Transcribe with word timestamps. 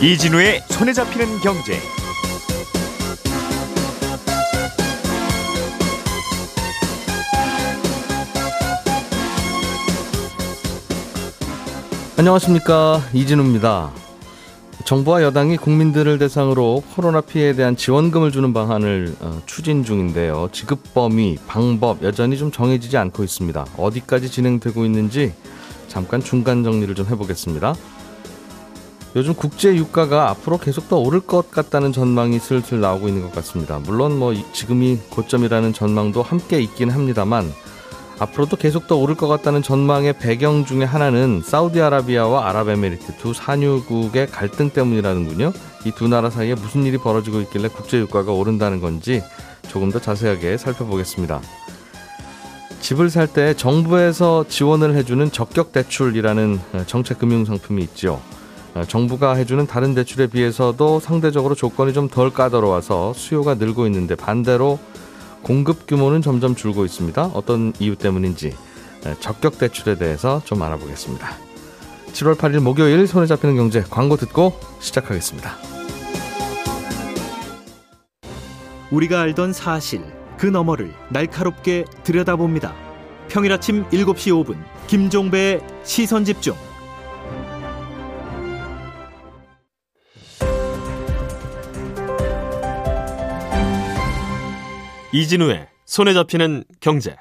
이진우의 0.00 0.62
손에 0.68 0.92
잡히는 0.92 1.40
경제. 1.40 1.76
안녕하십니까 12.16 13.02
이진우입니다. 13.12 13.90
정부와 14.84 15.24
여당이 15.24 15.56
국민들을 15.56 16.18
대상으로 16.18 16.84
코로나 16.94 17.20
피해에 17.20 17.54
대한 17.54 17.74
지원금을 17.74 18.30
주는 18.30 18.52
방안을 18.52 19.16
어, 19.18 19.42
추진 19.46 19.82
중인데요. 19.82 20.48
지급 20.52 20.94
범위, 20.94 21.36
방법 21.48 22.04
여전히 22.04 22.38
좀 22.38 22.52
정해지지 22.52 22.96
않고 22.96 23.24
있습니다. 23.24 23.66
어디까지 23.76 24.30
진행되고 24.30 24.84
있는지 24.84 25.34
잠깐 25.88 26.22
중간 26.22 26.62
정리를 26.62 26.94
좀 26.94 27.06
해보겠습니다. 27.06 27.74
요즘 29.18 29.34
국제 29.34 29.74
유가가 29.74 30.30
앞으로 30.30 30.58
계속 30.58 30.88
더 30.88 30.96
오를 30.96 31.18
것 31.18 31.50
같다는 31.50 31.92
전망이 31.92 32.38
슬슬 32.38 32.80
나오고 32.80 33.08
있는 33.08 33.22
것 33.22 33.32
같습니다. 33.34 33.80
물론 33.80 34.16
뭐 34.16 34.32
지금이 34.52 34.98
고점이라는 35.10 35.72
전망도 35.72 36.22
함께 36.22 36.60
있긴 36.60 36.90
합니다만 36.90 37.52
앞으로도 38.20 38.56
계속 38.56 38.86
더 38.86 38.94
오를 38.96 39.16
것 39.16 39.26
같다는 39.26 39.60
전망의 39.62 40.20
배경 40.20 40.64
중에 40.64 40.84
하나는 40.84 41.42
사우디아라비아와 41.44 42.48
아랍에미리트 42.48 43.16
두 43.18 43.34
산유국의 43.34 44.28
갈등 44.28 44.70
때문이라는군요. 44.70 45.52
이 45.84 45.90
두 45.90 46.06
나라 46.06 46.30
사이에 46.30 46.54
무슨 46.54 46.84
일이 46.84 46.96
벌어지고 46.96 47.40
있길래 47.40 47.68
국제 47.68 47.98
유가가 47.98 48.30
오른다는 48.30 48.80
건지 48.80 49.22
조금 49.68 49.90
더 49.90 50.00
자세하게 50.00 50.58
살펴보겠습니다. 50.58 51.40
집을 52.80 53.10
살 53.10 53.26
때 53.26 53.52
정부에서 53.54 54.44
지원을 54.48 54.94
해주는 54.94 55.32
적격 55.32 55.72
대출이라는 55.72 56.60
정책 56.86 57.18
금융 57.18 57.44
상품이 57.44 57.82
있죠. 57.82 58.20
정부가 58.86 59.34
해주는 59.34 59.66
다른 59.66 59.94
대출에 59.94 60.26
비해서도 60.26 61.00
상대적으로 61.00 61.54
조건이 61.54 61.92
좀 61.92 62.08
덜 62.08 62.30
까다로워서 62.30 63.12
수요가 63.14 63.54
늘고 63.54 63.86
있는데 63.86 64.14
반대로 64.14 64.78
공급 65.42 65.86
규모는 65.86 66.22
점점 66.22 66.54
줄고 66.54 66.84
있습니다. 66.84 67.30
어떤 67.34 67.72
이유 67.78 67.96
때문인지 67.96 68.54
적격 69.20 69.58
대출에 69.58 69.96
대해서 69.96 70.42
좀 70.44 70.62
알아보겠습니다. 70.62 71.28
7월 72.12 72.34
8일 72.36 72.60
목요일 72.60 73.06
손에 73.06 73.26
잡히는 73.26 73.56
경제 73.56 73.82
광고 73.88 74.16
듣고 74.16 74.58
시작하겠습니다. 74.80 75.56
우리가 78.90 79.20
알던 79.20 79.52
사실 79.52 80.02
그 80.38 80.46
너머를 80.46 80.92
날카롭게 81.10 81.84
들여다봅니다. 82.04 82.74
평일 83.28 83.52
아침 83.52 83.84
7시 83.90 84.32
5분 84.44 84.56
김종배의 84.86 85.60
시선 85.84 86.24
집중. 86.24 86.54
이진우의 95.12 95.68
손에 95.86 96.12
잡히는 96.14 96.64
경제. 96.80 97.16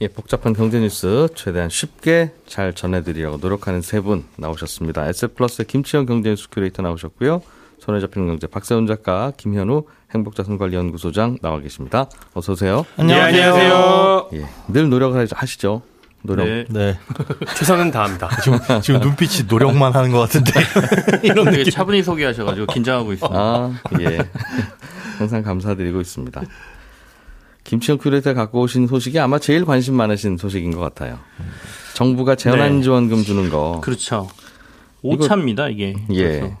예, 0.00 0.06
복잡한 0.08 0.52
경제 0.52 0.78
뉴스 0.78 1.26
최대한 1.34 1.68
쉽게 1.68 2.32
잘 2.46 2.72
전해드리려고 2.72 3.38
노력하는 3.38 3.82
세 3.82 4.00
분 4.00 4.24
나오셨습니다. 4.36 5.08
에셋플러스의 5.08 5.66
김치영 5.66 6.06
경제 6.06 6.30
뉴스 6.30 6.48
큐레이터 6.50 6.82
나오셨고요. 6.82 7.42
손에 7.80 8.00
잡히는 8.00 8.28
경제 8.28 8.46
박세훈 8.46 8.86
작가, 8.86 9.32
김현우 9.36 9.84
행복자산관리연구소장 10.14 11.38
나와 11.42 11.58
계십니다. 11.60 12.08
어서 12.34 12.52
오세요. 12.52 12.86
안녕하세요. 12.96 14.30
예, 14.34 14.46
늘 14.68 14.88
노력을 14.88 15.26
하시죠. 15.32 15.82
노력. 16.22 16.44
네. 16.46 16.64
네. 16.68 16.98
최선은 17.56 17.90
다합니다. 17.90 18.28
지금, 18.42 18.58
지금 18.82 19.00
눈빛이 19.00 19.46
노력만 19.48 19.92
하는 19.94 20.10
것 20.12 20.18
같은데. 20.18 20.52
이런 21.22 21.44
되게. 21.50 21.70
차분히 21.70 22.02
소개하셔가지고 22.02 22.66
긴장하고 22.66 23.12
있습니다. 23.12 23.38
아, 23.38 23.72
예. 24.00 24.18
항상 25.18 25.42
감사드리고 25.42 26.00
있습니다. 26.00 26.42
김치영 27.68 27.98
큐레이터 27.98 28.34
갖고 28.34 28.62
오신 28.62 28.86
소식이 28.86 29.18
아마 29.18 29.38
제일 29.38 29.64
관심 29.64 29.94
많으신 29.94 30.36
소식인 30.38 30.70
것 30.70 30.80
같아요. 30.80 31.18
정부가 31.94 32.34
재난지원금 32.34 33.22
주는 33.24 33.50
거. 33.50 33.80
그렇죠. 33.82 34.28
5차입니다, 35.04 35.70
이게. 35.70 35.94
예. 36.10 36.22
그래서. 36.22 36.56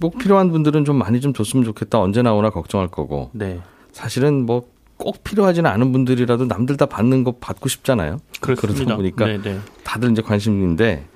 꼭 0.00 0.18
필요한 0.18 0.50
분들은 0.50 0.84
좀 0.84 0.96
많이 0.96 1.20
좀 1.20 1.32
줬으면 1.32 1.64
좋겠다. 1.64 2.00
언제 2.00 2.22
나오나 2.22 2.50
걱정할 2.50 2.88
거고. 2.88 3.30
네. 3.34 3.60
사실은 3.92 4.46
뭐 4.46 4.72
꼭 5.02 5.24
필요하지는 5.24 5.68
않은 5.68 5.90
분들이라도 5.90 6.44
남들 6.46 6.76
다 6.76 6.86
받는 6.86 7.24
거 7.24 7.32
받고 7.32 7.68
싶잖아요. 7.68 8.18
그렇습니다. 8.40 8.76
그러다 8.76 8.96
보니까 8.96 9.26
네, 9.26 9.42
네. 9.42 9.58
다들 9.82 10.12
이제 10.12 10.22
관심인데 10.22 11.06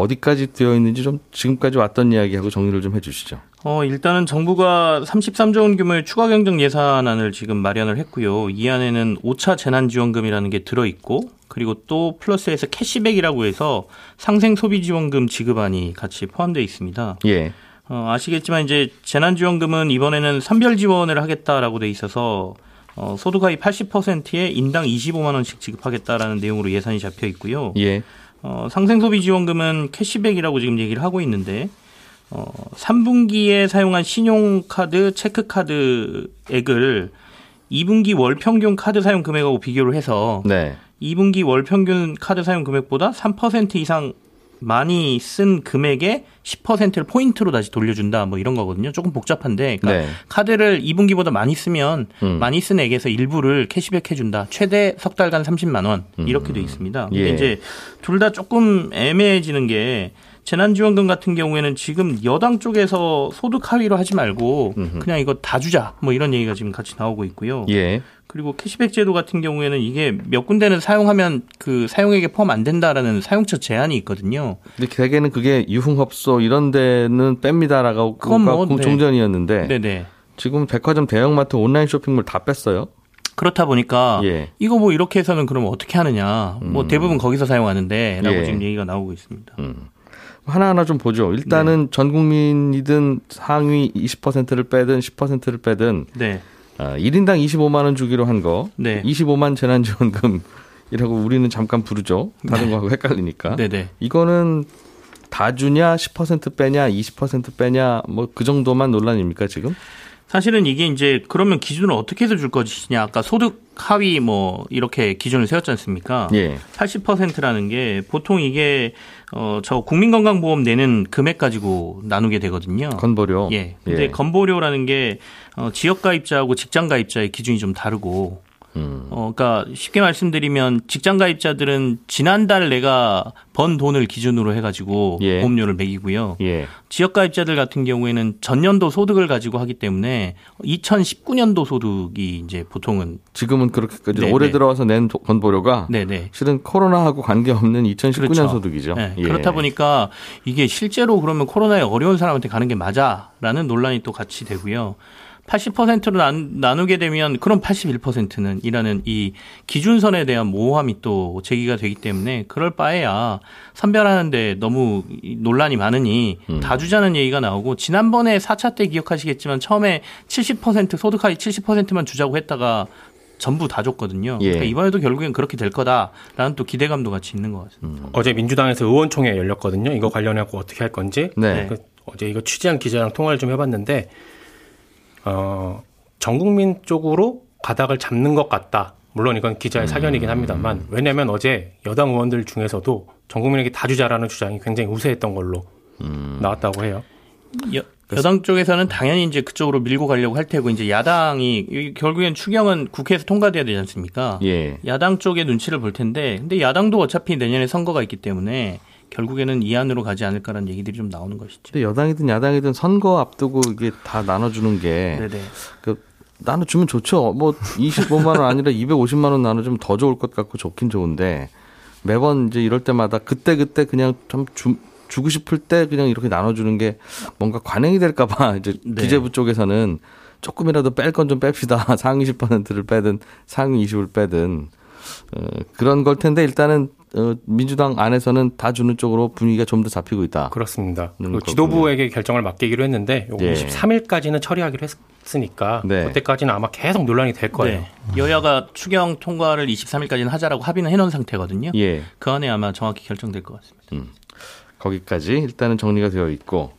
어디까지 0.00 0.52
되어 0.52 0.74
있는지 0.74 1.02
좀 1.02 1.18
지금까지 1.32 1.78
왔던 1.78 2.12
이야기하고 2.12 2.50
정리를 2.50 2.80
좀 2.82 2.94
해주시죠. 2.94 3.40
어, 3.64 3.84
일단은 3.84 4.26
정부가 4.26 5.02
33조 5.04 5.62
원 5.62 5.76
규모의 5.76 6.04
추가 6.04 6.28
경정 6.28 6.60
예산안을 6.60 7.32
지금 7.32 7.56
마련을 7.56 7.98
했고요. 7.98 8.50
이 8.50 8.68
안에는 8.68 9.18
5차 9.24 9.56
재난지원금이라는 9.58 10.50
게 10.50 10.60
들어있고, 10.60 11.30
그리고 11.48 11.74
또 11.86 12.16
플러스에서 12.20 12.66
캐시백이라고 12.68 13.44
해서 13.44 13.88
상생 14.18 14.54
소비 14.56 14.82
지원금 14.82 15.26
지급안이 15.26 15.94
같이 15.94 16.26
포함되어 16.26 16.62
있습니다. 16.62 17.18
예. 17.26 17.52
어, 17.88 18.10
아시겠지만 18.10 18.64
이제 18.64 18.90
재난지원금은 19.02 19.90
이번에는 19.90 20.40
선별 20.40 20.76
지원을 20.76 21.20
하겠다라고 21.22 21.78
돼 21.78 21.88
있어서 21.88 22.54
어, 22.96 23.14
소득하위 23.18 23.56
80%에 23.56 24.48
인당 24.48 24.86
25만 24.86 25.34
원씩 25.34 25.60
지급하겠다라는 25.60 26.38
내용으로 26.38 26.70
예산이 26.70 26.98
잡혀 26.98 27.26
있고요. 27.28 27.74
예. 27.76 28.02
어, 28.48 28.68
상생소비 28.70 29.22
지원금은 29.22 29.88
캐시백이라고 29.90 30.60
지금 30.60 30.78
얘기를 30.78 31.02
하고 31.02 31.20
있는데 31.20 31.68
어, 32.30 32.44
3분기에 32.76 33.66
사용한 33.66 34.04
신용카드, 34.04 35.14
체크카드액을 35.14 37.10
2분기 37.72 38.16
월 38.16 38.36
평균 38.36 38.76
카드 38.76 39.00
사용 39.00 39.24
금액하고 39.24 39.58
비교를 39.58 39.94
해서 39.94 40.44
네. 40.44 40.76
2분기 41.02 41.44
월 41.44 41.64
평균 41.64 42.14
카드 42.14 42.44
사용 42.44 42.62
금액보다 42.62 43.10
3% 43.10 43.74
이상 43.74 44.12
많이 44.60 45.18
쓴 45.18 45.62
금액의 45.62 46.24
10%를 46.42 47.04
포인트로 47.04 47.50
다시 47.52 47.70
돌려준다 47.70 48.26
뭐 48.26 48.38
이런 48.38 48.54
거거든요. 48.54 48.92
조금 48.92 49.12
복잡한데 49.12 49.78
그러니까 49.80 50.06
네. 50.06 50.12
카드를 50.28 50.80
2분기보다 50.82 51.30
많이 51.30 51.54
쓰면 51.54 52.06
음. 52.22 52.38
많이 52.38 52.60
쓴 52.60 52.80
액에서 52.80 53.08
일부를 53.08 53.66
캐시백 53.68 54.10
해준다. 54.10 54.46
최대 54.50 54.94
석 54.98 55.16
달간 55.16 55.42
30만 55.42 55.86
원 55.86 56.04
이렇게 56.18 56.52
돼 56.52 56.60
있습니다. 56.60 57.08
근데 57.10 57.20
예. 57.20 57.28
이제 57.34 57.60
둘 58.02 58.18
다 58.18 58.30
조금 58.32 58.88
애매해지는 58.94 59.66
게 59.66 60.12
재난지원금 60.46 61.08
같은 61.08 61.34
경우에는 61.34 61.74
지금 61.74 62.18
여당 62.24 62.60
쪽에서 62.60 63.30
소득 63.34 63.72
하위로 63.72 63.96
하지 63.96 64.14
말고. 64.14 64.74
그냥 65.00 65.18
이거 65.18 65.34
다 65.34 65.58
주자 65.58 65.94
뭐 66.00 66.12
이런 66.12 66.32
얘기가 66.32 66.54
지금 66.54 66.70
같이 66.72 66.94
나오고 66.96 67.24
있고요. 67.24 67.66
예. 67.68 68.00
그리고 68.28 68.54
캐시백 68.54 68.92
제도 68.92 69.12
같은 69.12 69.40
경우에는 69.40 69.80
이게 69.80 70.16
몇 70.28 70.46
군데는 70.46 70.78
사용하면 70.80 71.42
그 71.58 71.86
사용액에 71.88 72.28
포함 72.28 72.50
안 72.50 72.62
된다라는 72.64 73.20
사용처 73.22 73.56
제한이 73.56 73.96
있거든요. 73.98 74.58
근데 74.76 74.88
대개는 74.88 75.30
그게 75.30 75.66
유흥업소 75.68 76.40
이런 76.40 76.70
데는 76.70 77.40
뺍니다라고 77.40 78.18
그건 78.18 78.42
뭐, 78.42 78.66
공- 78.66 78.76
네. 78.76 78.82
종전이었는데 78.82 79.66
네네. 79.66 80.06
지금 80.36 80.66
백화점 80.66 81.06
대형마트 81.08 81.56
온라인 81.56 81.88
쇼핑몰 81.88 82.24
다 82.24 82.40
뺐어요. 82.44 82.86
그렇다 83.34 83.66
보니까 83.66 84.20
예. 84.24 84.50
이거 84.60 84.78
뭐 84.78 84.92
이렇게 84.92 85.18
해서는 85.18 85.46
그럼 85.46 85.66
어떻게 85.66 85.98
하느냐. 85.98 86.58
뭐 86.62 86.82
음. 86.82 86.88
대부분 86.88 87.18
거기서 87.18 87.46
사용하는데라고 87.46 88.36
예. 88.36 88.44
지금 88.44 88.62
얘기가 88.62 88.84
나오고 88.84 89.12
있습니다. 89.12 89.54
음. 89.58 89.88
하나하나 90.46 90.84
좀 90.84 90.98
보죠. 90.98 91.30
네. 91.30 91.36
일단은 91.38 91.88
전 91.90 92.12
국민이든 92.12 93.20
상위 93.28 93.92
20%를 93.94 94.64
빼든 94.64 95.00
10%를 95.00 95.58
빼든 95.58 96.06
네. 96.14 96.40
아, 96.78 96.96
1인당 96.96 97.44
25만 97.44 97.84
원 97.84 97.94
주기로 97.96 98.24
한 98.26 98.42
거. 98.42 98.70
네. 98.76 99.02
25만 99.02 99.56
재난 99.56 99.82
지원금 99.82 100.40
이라고 100.90 101.14
우리는 101.24 101.48
잠깐 101.50 101.82
부르죠. 101.82 102.32
다른 102.48 102.70
거하고 102.70 102.90
헷갈리니까. 102.90 103.56
네네. 103.56 103.88
이거는 104.00 104.64
다 105.30 105.54
주냐, 105.54 105.96
10% 105.96 106.56
빼냐, 106.56 106.88
20% 106.88 107.56
빼냐, 107.56 108.02
뭐 108.08 108.28
그 108.34 108.44
정도만 108.44 108.90
논란입니까 108.92 109.48
지금? 109.48 109.74
사실은 110.28 110.66
이게 110.66 110.86
이제 110.86 111.22
그러면 111.28 111.60
기준을 111.60 111.92
어떻게 111.92 112.24
해서 112.24 112.36
줄 112.36 112.50
것이냐. 112.50 113.00
아까 113.00 113.22
소득 113.22 113.64
하위 113.76 114.18
뭐 114.20 114.64
이렇게 114.70 115.14
기준을 115.14 115.46
세웠지 115.46 115.70
않습니까? 115.70 116.28
예. 116.34 116.58
80%라는 116.76 117.68
게 117.68 118.02
보통 118.08 118.40
이게 118.40 118.92
어저 119.32 119.80
국민건강보험 119.82 120.62
내는 120.62 121.06
금액 121.10 121.38
가지고 121.38 122.00
나누게 122.04 122.38
되거든요. 122.40 122.90
건보료. 122.90 123.50
예. 123.52 123.76
근데 123.84 124.04
예. 124.04 124.08
건보료라는 124.08 124.86
게 124.86 125.18
어, 125.56 125.70
지역 125.72 126.02
가입자하고 126.02 126.54
직장 126.54 126.88
가입자의 126.88 127.30
기준이 127.30 127.58
좀 127.58 127.72
다르고 127.72 128.42
음. 128.76 129.06
어, 129.10 129.32
그러니까 129.34 129.64
쉽게 129.74 130.00
말씀드리면 130.00 130.82
직장 130.86 131.16
가입자들은 131.18 131.98
지난달 132.06 132.68
내가 132.68 133.32
번 133.52 133.76
돈을 133.78 134.06
기준으로 134.06 134.54
해가지고 134.54 135.18
예. 135.22 135.38
보험료를 135.40 135.74
매기고요. 135.74 136.36
예. 136.42 136.66
지역 136.90 137.12
가입자들 137.14 137.56
같은 137.56 137.84
경우에는 137.84 138.34
전년도 138.40 138.90
소득을 138.90 139.26
가지고 139.26 139.58
하기 139.58 139.74
때문에 139.74 140.34
2019년도 140.62 141.64
소득이 141.66 142.42
이제 142.44 142.64
보통은 142.68 143.18
지금은 143.32 143.70
그렇게까지 143.70 144.20
네, 144.20 144.30
올해 144.30 144.46
네. 144.46 144.52
들어와서 144.52 144.84
낸 144.84 145.08
도- 145.08 145.18
건보료가 145.18 145.88
네네. 145.90 146.30
실은 146.32 146.62
코로나하고 146.62 147.22
관계없는 147.22 147.84
2019년 147.84 148.14
그렇죠. 148.28 148.48
소득이죠. 148.48 148.94
네, 148.94 149.14
예. 149.18 149.22
그렇다 149.22 149.52
보니까 149.52 150.10
이게 150.44 150.66
실제로 150.66 151.20
그러면 151.20 151.46
코로나에 151.46 151.80
어려운 151.80 152.18
사람한테 152.18 152.48
가는 152.48 152.68
게 152.68 152.74
맞아라는 152.74 153.66
논란이 153.66 154.02
또 154.02 154.12
같이 154.12 154.44
되고요. 154.44 154.96
80%로 155.46 156.18
나누 156.60 156.86
게 156.86 156.96
되면 156.96 157.38
그럼 157.38 157.60
81%는 157.60 158.60
이라는 158.62 159.02
이 159.04 159.32
기준선에 159.66 160.24
대한 160.24 160.46
모호함이 160.48 160.96
또 161.02 161.40
제기가 161.44 161.76
되기 161.76 161.94
때문에 161.94 162.44
그럴 162.48 162.70
바에야 162.70 163.40
선별하는데 163.74 164.56
너무 164.58 165.04
이 165.22 165.36
논란이 165.38 165.76
많으니 165.76 166.38
음. 166.50 166.60
다 166.60 166.76
주자는 166.76 167.16
얘기가 167.16 167.40
나오고 167.40 167.76
지난번에 167.76 168.38
4차 168.38 168.74
때 168.74 168.86
기억하시겠지만 168.86 169.60
처음에 169.60 170.02
70% 170.28 170.96
소득 170.96 171.24
하위 171.24 171.36
70%만 171.36 172.06
주자고 172.06 172.36
했다가 172.36 172.86
전부 173.38 173.68
다 173.68 173.82
줬거든요. 173.82 174.38
예. 174.40 174.46
그러니까 174.46 174.64
이번에도 174.64 174.98
결국엔 174.98 175.32
그렇게 175.32 175.56
될 175.56 175.70
거다라는 175.70 176.56
또 176.56 176.64
기대감도 176.64 177.10
같이 177.10 177.36
있는 177.36 177.52
것 177.52 177.64
같습니다. 177.64 178.08
어제 178.12 178.32
민주당에서 178.32 178.86
의원총회 178.86 179.36
열렸거든요. 179.36 179.92
이거 179.92 180.08
관련해서 180.08 180.56
어떻게 180.56 180.78
할 180.80 180.90
건지. 180.90 181.30
네. 181.36 181.66
그 181.68 181.76
어제 182.06 182.28
이거 182.28 182.40
취재한 182.40 182.78
기자랑 182.78 183.12
통화를 183.12 183.38
좀 183.38 183.50
해봤는데, 183.50 184.08
어, 185.26 185.82
전 186.18 186.38
국민 186.38 186.76
쪽으로 186.84 187.42
가닥을 187.62 187.98
잡는 187.98 188.34
것 188.34 188.48
같다. 188.48 188.94
물론 189.12 189.36
이건 189.36 189.58
기자의 189.58 189.88
사견이긴 189.88 190.28
합니다만, 190.28 190.86
왜냐하면 190.90 191.30
어제 191.30 191.72
여당 191.86 192.10
의원들 192.10 192.44
중에서도 192.44 193.08
전 193.28 193.42
국민에게 193.42 193.70
다 193.70 193.88
주자라는 193.88 194.28
주장이 194.28 194.60
굉장히 194.62 194.90
우세했던 194.90 195.34
걸로 195.34 195.64
나왔다고 196.40 196.84
해요. 196.84 197.02
여, 197.74 197.82
여당 198.14 198.42
쪽에서는 198.42 198.88
당연히 198.88 199.24
이제 199.24 199.40
그쪽으로 199.40 199.80
밀고 199.80 200.06
가려고 200.06 200.36
할 200.36 200.44
테고 200.44 200.68
이제 200.70 200.90
야당이 200.90 201.58
이- 201.70 201.94
결국엔 201.94 202.34
추경은 202.34 202.88
국회에서 202.92 203.24
통과돼야 203.24 203.64
되지 203.64 203.78
않습니까? 203.78 204.38
예. 204.44 204.78
야당 204.86 205.18
쪽의 205.18 205.46
눈치를 205.46 205.80
볼 205.80 205.92
텐데 205.92 206.36
근데 206.38 206.60
야당도 206.60 206.98
어차피 207.00 207.36
내년에 207.36 207.66
선거가 207.66 208.02
있기 208.02 208.16
때문에 208.16 208.78
결국에는 209.10 209.62
이 209.62 209.76
안으로 209.76 210.02
가지 210.02 210.24
않을까라는 210.24 210.68
얘기들이 210.68 210.96
좀 210.96 211.08
나오는 211.08 211.38
것이죠. 211.38 211.80
여당이든 211.80 212.28
야당이든 212.28 212.72
선거 212.72 213.18
앞두고 213.18 213.60
이게 213.72 213.90
다 214.04 214.22
나눠주는 214.22 214.80
게 214.80 215.16
네네. 215.18 215.40
그 215.82 216.02
나눠주면 216.38 216.86
좋죠. 216.86 217.32
뭐 217.32 217.52
25만 217.52 218.26
원 218.38 218.42
아니라 218.42 218.70
250만 218.70 219.30
원 219.32 219.42
나눠주면 219.42 219.78
더 219.78 219.96
좋을 219.96 220.18
것 220.18 220.34
같고 220.34 220.58
좋긴 220.58 220.90
좋은데 220.90 221.48
매번 222.02 222.48
이제 222.48 222.62
이럴 222.62 222.80
때마다 222.80 223.18
그때 223.18 223.56
그때 223.56 223.84
그냥 223.84 224.14
좀 224.28 224.44
주, 224.54 224.76
주고 225.08 225.28
싶을 225.28 225.58
때 225.58 225.86
그냥 225.86 226.08
이렇게 226.08 226.28
나눠주는 226.28 226.76
게 226.78 226.98
뭔가 227.38 227.58
관행이 227.58 227.98
될까봐 227.98 228.56
이제 228.58 228.74
네. 228.84 229.02
기재부 229.02 229.30
쪽에서는 229.32 229.98
조금이라도 230.42 230.90
뺄 230.90 231.12
건 231.12 231.28
좀 231.28 231.40
뺍시다. 231.40 231.96
상위 231.98 232.24
10%를 232.26 232.82
빼든 232.82 233.18
상위 233.46 233.84
20을 233.86 234.12
빼든 234.12 234.68
어, 235.36 235.46
그런 235.76 236.04
걸 236.04 236.16
텐데 236.16 236.44
일단은 236.44 236.90
어, 236.95 236.95
민주당 237.44 237.94
안에서는 237.98 238.52
다 238.56 238.72
주는 238.72 238.96
쪽으로 238.96 239.28
분위기가 239.28 239.64
좀 239.64 239.82
더 239.82 239.88
잡히고 239.88 240.24
있다. 240.24 240.48
그렇습니다. 240.50 241.12
음, 241.20 241.38
지도부에게 241.46 242.08
결정을 242.08 242.42
맡기기로 242.42 242.82
했는데, 242.84 243.26
요거 243.30 243.44
예. 243.44 243.52
23일까지는 243.54 244.42
처리하기로 244.42 244.86
했으니까, 245.22 245.82
네. 245.84 246.04
그때까지는 246.04 246.52
아마 246.52 246.70
계속 246.70 247.04
논란이 247.04 247.32
될 247.34 247.52
거예요. 247.52 247.80
네. 247.80 247.88
여야가 248.16 248.68
추경 248.74 249.16
통과를 249.20 249.66
23일까지는 249.66 250.28
하자라고 250.28 250.62
합의는 250.62 250.90
해놓은 250.90 251.10
상태거든요. 251.10 251.70
예. 251.76 252.02
그 252.18 252.30
안에 252.30 252.48
아마 252.48 252.72
정확히 252.72 253.06
결정될 253.06 253.42
것 253.42 253.60
같습니다. 253.60 254.12
거기까지 254.78 255.32
일단은 255.32 255.78
정리가 255.78 256.10
되어 256.10 256.28
있고 256.30 256.72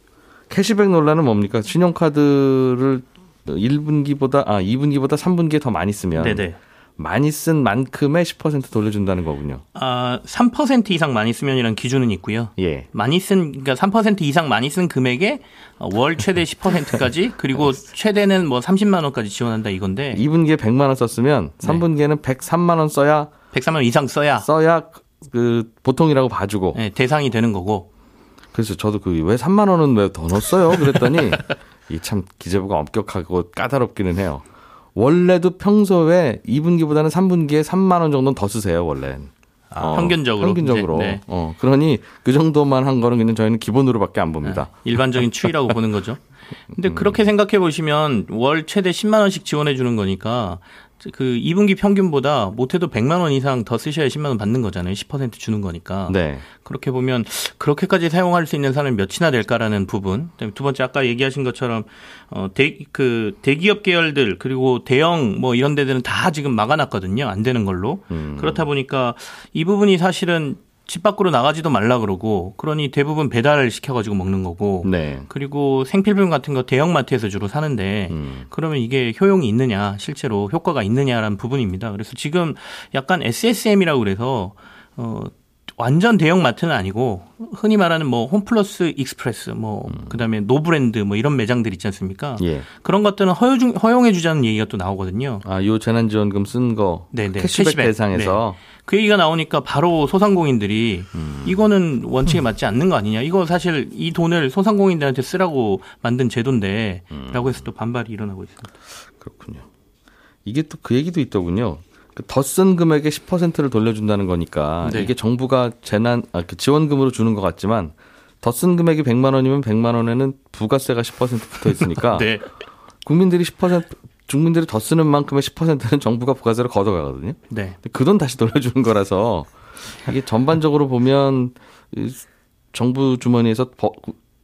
캐시백 0.50 0.90
논란은 0.90 1.24
뭡니까? 1.26 1.62
신용카드를 1.62 3.02
1분기보다 3.48 4.44
아 4.48 4.62
2분기보다 4.62 5.18
3분기에 5.18 5.62
더 5.62 5.72
많이 5.72 5.92
쓰면 5.94 6.24
네네. 6.24 6.56
많이 7.00 7.32
쓴 7.32 7.64
만큼의 7.64 8.26
10% 8.26 8.72
돌려준다는 8.72 9.24
거군요. 9.24 9.62
아, 9.74 10.20
3% 10.26 10.90
이상 10.92 11.14
많이 11.14 11.32
쓰면이라는 11.32 11.76
기준은 11.76 12.10
있고요. 12.12 12.50
예. 12.60 12.88
많이 12.92 13.20
쓴 13.20 13.52
그러니까 13.52 13.76
3% 13.76 14.22
이상 14.24 14.50
많이 14.50 14.70
쓴 14.70 14.88
금액에 14.88 15.40
어, 15.78 15.90
월 15.94 16.18
최대 16.18 16.44
10%까지 16.44 17.32
그리고 17.38 17.72
최대는 17.72 18.48
뭐 18.48 18.60
30만 18.60 19.04
원까지 19.04 19.30
지원한다 19.30 19.70
이건데 19.70 20.16
2분기에 20.18 20.58
100만 20.58 20.82
원 20.88 20.96
썼으면 20.96 21.52
네. 21.58 21.68
3분기에는 21.68 22.22
103만 22.22 22.78
원 22.80 22.90
써야 22.90 23.30
103만 23.54 23.76
원 23.76 23.84
이상 23.84 24.08
써야 24.08 24.40
써야 24.40 24.84
그 25.32 25.72
보통이라고 25.84 26.30
봐주고 26.30 26.76
예, 26.80 26.90
대상이 26.90 27.30
되는 27.30 27.54
거고 27.54 27.92
그래서 28.54 28.74
저도 28.76 29.00
그 29.00 29.12
왜 29.12 29.36
3만 29.36 29.70
원은 29.70 29.96
왜 29.96 30.10
더 30.10 30.26
넣었어요? 30.26 30.72
그랬더니 30.80 31.18
이 31.90 32.00
참 32.02 32.24
기재부가 32.40 32.76
엄격하고 32.80 33.52
까다롭기는 33.52 34.18
해요. 34.18 34.42
원래도 34.98 35.52
평소에 35.52 36.42
2분기보다는 36.48 37.12
3분기에 37.12 37.64
3만 37.64 38.02
원 38.02 38.12
정도는 38.12 38.34
더 38.34 38.48
쓰세요, 38.48 38.84
원래는. 38.84 39.30
어, 39.76 39.96
평균적으로. 39.96 40.48
평균적으로. 40.48 40.98
네. 40.98 41.22
어, 41.28 41.54
그러니 41.60 42.00
그 42.24 42.34
정도만 42.34 42.88
한 42.88 43.00
거는 43.00 43.20
그냥 43.20 43.36
저희는 43.36 43.60
기본으로밖에 43.60 44.22
안 44.22 44.32
봅니다. 44.32 44.70
일반적인 44.86 45.30
추이라고 45.30 45.68
보는 45.68 45.92
거죠. 45.92 46.14
음. 46.14 46.74
근데 46.74 46.90
그렇게 46.90 47.26
생각해 47.26 47.60
보시면 47.60 48.26
월 48.32 48.66
최대 48.66 48.90
10만 48.90 49.20
원씩 49.20 49.46
지원해 49.46 49.76
주는 49.76 49.96
거니까 49.96 50.58
그 51.14 51.24
2분기 51.24 51.78
평균보다 51.78 52.52
못해도 52.56 52.88
100만 52.88 53.20
원 53.20 53.32
이상 53.32 53.64
더 53.64 53.78
쓰셔야 53.78 54.08
10만 54.08 54.26
원 54.26 54.38
받는 54.38 54.62
거잖아요. 54.62 54.94
10% 54.94 55.34
주는 55.34 55.62
거니까. 55.62 56.10
네. 56.12 56.40
그렇게 56.64 56.92
보면 56.92 57.24
그렇게까지 57.58 58.10
사용할 58.10 58.48
수 58.48 58.56
있는 58.56 58.74
사람이 58.74 58.96
몇이나 58.96 59.32
될까라는 59.32 59.86
부분. 59.86 60.30
그다음에 60.32 60.54
두 60.54 60.64
번째 60.64 60.84
아까 60.84 61.06
얘기하신 61.06 61.44
것처럼 61.44 61.84
어, 62.30 62.50
대, 62.54 62.78
그 62.92 63.38
대기업 63.42 63.84
계열들 63.84 64.38
그리고 64.40 64.84
대형 64.84 65.40
뭐 65.40 65.56
이런 65.56 65.76
데들은 65.76 66.02
다 66.02 66.32
지금 66.32 66.54
막아놨거든요. 66.54 67.28
안 67.28 67.44
되는 67.44 67.66
걸로. 67.66 68.04
음. 68.12 68.38
그렇다 68.40 68.66
보니까 68.66 69.14
이 69.54 69.66
부분이 69.66 69.98
사실은 69.98 70.58
집 70.88 71.04
밖으로 71.04 71.32
나가지도 71.32 71.70
말라 71.70 72.00
그러고 72.00 72.54
그러니 72.56 72.92
대부분 72.92 73.30
배달을 73.30 73.70
시켜가지고 73.72 74.16
먹는 74.16 74.44
거고 74.44 74.84
네. 74.86 75.20
그리고 75.28 75.84
생필품 75.84 76.30
같은 76.30 76.54
거 76.54 76.64
대형마트에서 76.64 77.28
주로 77.28 77.50
사는데 77.50 78.08
음. 78.10 78.46
그러면 78.50 78.78
이게 78.80 79.14
효용이 79.20 79.48
있느냐 79.50 79.98
실제로 80.00 80.50
효과가 80.52 80.84
있느냐라는 80.84 81.38
부분입니다. 81.38 81.92
그래서 81.92 82.14
지금 82.16 82.56
약간 82.96 83.22
SSM이라고 83.22 84.00
그래서 84.00 84.54
어 84.96 85.22
완전 85.80 86.18
대형 86.18 86.42
마트는 86.42 86.74
아니고 86.74 87.22
흔히 87.54 87.78
말하는 87.78 88.08
뭐 88.08 88.26
홈플러스 88.26 88.94
익스프레스 88.98 89.52
뭐 89.52 89.88
그다음에 90.10 90.40
노브랜드 90.40 90.98
뭐 90.98 91.16
이런 91.16 91.36
매장들 91.36 91.72
있지 91.74 91.86
않습니까? 91.86 92.36
예. 92.42 92.62
그런 92.82 93.04
것들은 93.04 93.32
허용 93.32 93.76
허용해 93.76 94.12
주자는 94.12 94.44
얘기가 94.44 94.66
또 94.66 94.78
나오거든요. 94.78 95.40
아, 95.46 95.64
요 95.64 95.78
재난 95.78 96.10
지원금 96.10 96.46
쓴 96.46 96.74
거. 96.74 97.08
네네. 97.12 97.42
캐시백, 97.42 97.66
캐시백. 97.66 97.86
대상에서. 97.86 98.56
그 98.86 98.98
얘기가 98.98 99.18
나오니까 99.18 99.60
바로 99.60 100.08
소상공인들이 100.08 101.04
이거는 101.46 102.02
원칙에 102.06 102.42
맞지 102.42 102.66
않는 102.66 102.90
거 102.90 102.96
아니냐. 102.96 103.22
이거 103.22 103.46
사실 103.46 103.90
이 103.94 104.12
돈을 104.12 104.50
소상공인들한테 104.50 105.22
쓰라고 105.22 105.82
만든 106.02 106.28
제도인데 106.28 107.04
라고 107.34 107.50
해서 107.50 107.62
또 107.64 107.72
반발이 107.72 108.12
일어나고 108.12 108.44
있습니다. 108.44 108.70
그렇군요. 109.20 109.60
이게 110.44 110.64
또 110.64 110.80
그 110.82 110.96
얘기도 110.96 111.20
있더군요. 111.22 111.78
그더쓴 112.18 112.76
금액의 112.78 113.12
10%를 113.12 113.70
돌려준다는 113.70 114.26
거니까 114.26 114.90
네. 114.92 115.02
이게 115.04 115.14
정부가 115.14 115.70
재난 115.84 116.24
아, 116.32 116.42
그 116.42 116.58
지원금으로 116.58 117.12
주는 117.12 117.36
것 117.36 117.42
같지만 117.42 117.94
더 118.42 118.52
쓴 118.52 118.76
금액이 118.76 119.04
100만 119.04 119.36
원이면 119.36 119.62
100만 119.62 119.94
원에는 119.94 120.34
부가세가 120.52 121.02
10% 121.02 121.40
붙어 121.40 121.70
있으니까 121.70 122.18
네. 122.22 122.40
국민들이 123.06 123.44
10% 123.44 123.86
국민들이 124.28 124.66
더 124.66 124.80
쓰는 124.80 125.06
만큼의 125.06 125.44
10%는 125.44 126.00
정부가 126.00 126.34
부가세로 126.34 126.70
걷어가거든요. 126.70 127.34
네. 127.50 127.78
그 127.94 128.04
돈 128.04 128.18
다시 128.18 128.36
돌려주는 128.38 128.82
거라서 128.84 129.46
이게 130.10 130.26
전반적으로 130.26 130.88
보면 130.88 131.54
이 131.96 132.12
정부 132.74 133.18
주머니에서 133.20 133.70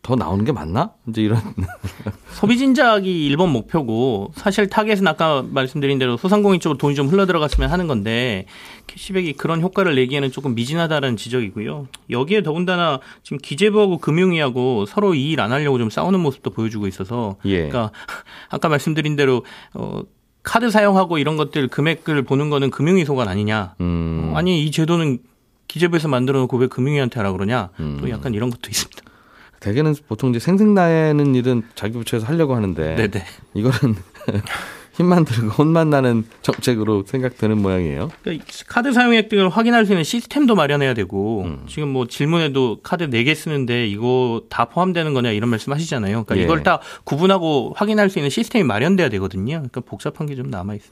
더, 0.04 0.16
더 0.16 0.16
나오는 0.16 0.44
게 0.46 0.52
맞나? 0.52 0.92
이제 1.08 1.22
이런 1.24 1.42
소비 2.34 2.58
진작이 2.58 3.26
일번 3.26 3.50
목표고 3.50 4.32
사실 4.36 4.68
타겟은 4.68 5.08
아까 5.08 5.44
말씀드린 5.50 5.98
대로 5.98 6.18
소상공인 6.18 6.60
쪽으로 6.60 6.78
돈이 6.78 6.94
좀 6.96 7.08
흘러 7.08 7.26
들어갔으면 7.26 7.72
하는 7.72 7.88
건데 7.88 8.46
캐시백이 8.88 9.34
그런 9.34 9.62
효과를 9.62 9.96
내기에는 9.96 10.32
조금 10.32 10.54
미진하다는 10.56 11.18
지적이고요. 11.18 11.88
여기에 12.10 12.44
더군다나 12.44 13.00
지금 13.24 13.38
기재부하고 13.40 13.98
금융위하고 14.00 14.86
서로 14.86 15.14
이 15.16 15.32
일 15.34 15.40
안 15.40 15.52
하려고 15.52 15.78
좀 15.80 15.90
싸우는 15.90 16.20
모습도 16.20 16.52
보여주고 16.52 16.86
있어서 16.88 17.38
예. 17.46 17.68
그러니까 17.70 17.92
아까 18.50 18.70
말씀드린 18.70 19.16
대로 19.16 19.44
어 19.74 20.02
카드 20.44 20.70
사용하고 20.70 21.18
이런 21.18 21.38
것들 21.38 21.70
금액을 21.70 22.24
보는 22.24 22.50
거는 22.50 22.70
금융위 22.70 23.06
소관 23.06 23.30
아니냐. 23.30 23.76
음, 23.80 24.32
어, 24.34 24.38
아니 24.38 24.66
이 24.66 24.72
제도는 24.72 25.20
기재부에서 25.70 26.10
만들어 26.10 26.40
놓고 26.42 26.58
왜 26.58 26.68
금융위한테 26.68 27.18
하라 27.20 27.32
그러냐. 27.32 27.70
음. 27.80 27.98
또 28.02 28.10
약간 28.10 28.34
이런 28.34 28.50
것도 28.50 28.70
있습니다. 28.70 29.02
대개는 29.64 29.96
보통 30.08 30.30
이제 30.32 30.40
생색나는 30.40 31.36
일은 31.36 31.64
자기 31.74 31.94
부처에서 31.94 32.26
하려고 32.28 32.54
하는데 32.56 32.96
네네. 32.96 33.26
이거는 33.54 33.96
힘만 34.94 35.26
들고 35.26 35.50
혼만 35.50 35.90
나는 35.90 36.24
정책으로 36.44 37.06
생각되는 37.08 37.58
모양이에요. 37.58 38.10
그러니까 38.22 38.44
이 38.44 38.48
카드 38.68 38.92
사용액 38.92 39.30
등을 39.30 39.50
확인할 39.50 39.86
수 39.86 39.94
있는 39.94 40.04
시스템도 40.04 40.54
마련해야 40.56 40.94
되고 40.94 41.44
음. 41.44 41.64
지금 41.68 41.88
뭐 41.90 42.08
질문에도 42.08 42.82
카드 42.84 43.10
4개 43.10 43.34
쓰는데 43.34 43.88
이거 43.88 44.44
다 44.50 44.66
포함되는 44.66 45.14
거냐 45.14 45.32
이런 45.32 45.50
말씀 45.50 45.74
하시잖아요. 45.74 46.26
그러니까 46.26 46.38
예. 46.38 46.44
이걸 46.44 46.62
다 46.62 46.80
구분하고 47.06 47.74
확인할 47.76 48.10
수 48.12 48.20
있는 48.20 48.30
시스템이 48.30 48.66
마련돼야 48.66 49.10
되거든요. 49.10 49.56
그러니까 49.56 49.82
복잡한 49.82 50.28
게 50.28 50.36
좀 50.36 50.50
남아 50.52 50.76
있어요. 50.76 50.92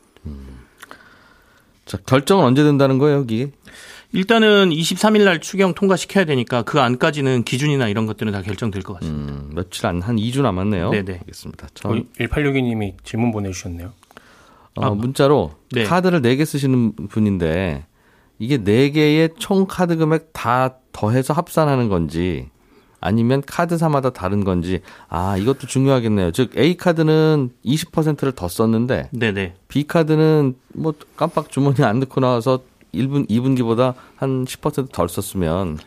자, 1.86 1.98
결정은 2.06 2.46
언제 2.46 2.64
된다는 2.64 2.98
거예요, 3.00 3.18
여기? 3.18 3.52
일단은 4.14 4.72
23일 4.72 5.24
날 5.24 5.40
추경 5.40 5.74
통과시켜야 5.74 6.26
되니까 6.26 6.64
그 6.64 6.80
안까지는 6.80 7.44
기준이나 7.44 7.88
이런 7.88 8.06
것들은 8.06 8.32
다 8.32 8.42
결정될 8.42 8.84
것 8.84 9.00
같습니다. 9.00 9.34
음, 9.34 9.52
며칠 9.54 9.86
안, 9.88 10.02
한 10.02 10.18
2주 10.18 10.42
남았네요. 10.42 10.90
네네. 10.92 11.20
알겠습니다. 11.20 11.68
어, 11.68 11.70
전, 11.74 12.08
1862님이 12.20 12.96
질문 13.04 13.32
보내주셨네요. 13.32 13.94
어, 14.76 14.96
문자로 14.96 15.52
네. 15.72 15.84
카드를 15.84 16.22
4개 16.22 16.46
쓰시는 16.46 16.94
분인데 17.10 17.86
이게 18.40 18.58
4개의 18.58 19.36
총 19.38 19.66
카드 19.68 19.96
금액 19.98 20.30
다 20.34 20.76
더해서 20.92 21.34
합산하는 21.34 21.90
건지 21.90 22.50
아니면 23.00 23.42
카드사마다 23.46 24.12
다른 24.12 24.44
건지 24.44 24.82
아 25.10 25.36
이것도 25.38 25.68
중요하겠네요. 25.68 26.32
즉 26.32 26.56
A 26.58 26.78
카드는 26.78 27.50
20%를 27.66 28.32
더 28.34 28.48
썼는데 28.48 29.10
네네. 29.12 29.56
B 29.68 29.86
카드는 29.88 30.56
뭐 30.74 30.94
깜빡 31.16 31.50
주머니에 31.50 31.86
안 31.86 32.00
넣고 32.00 32.22
나와서 32.22 32.62
1분 32.94 33.30
2분기보다 33.30 33.94
한 34.16 34.46
10%덜 34.46 35.10
썼으면 35.10 35.78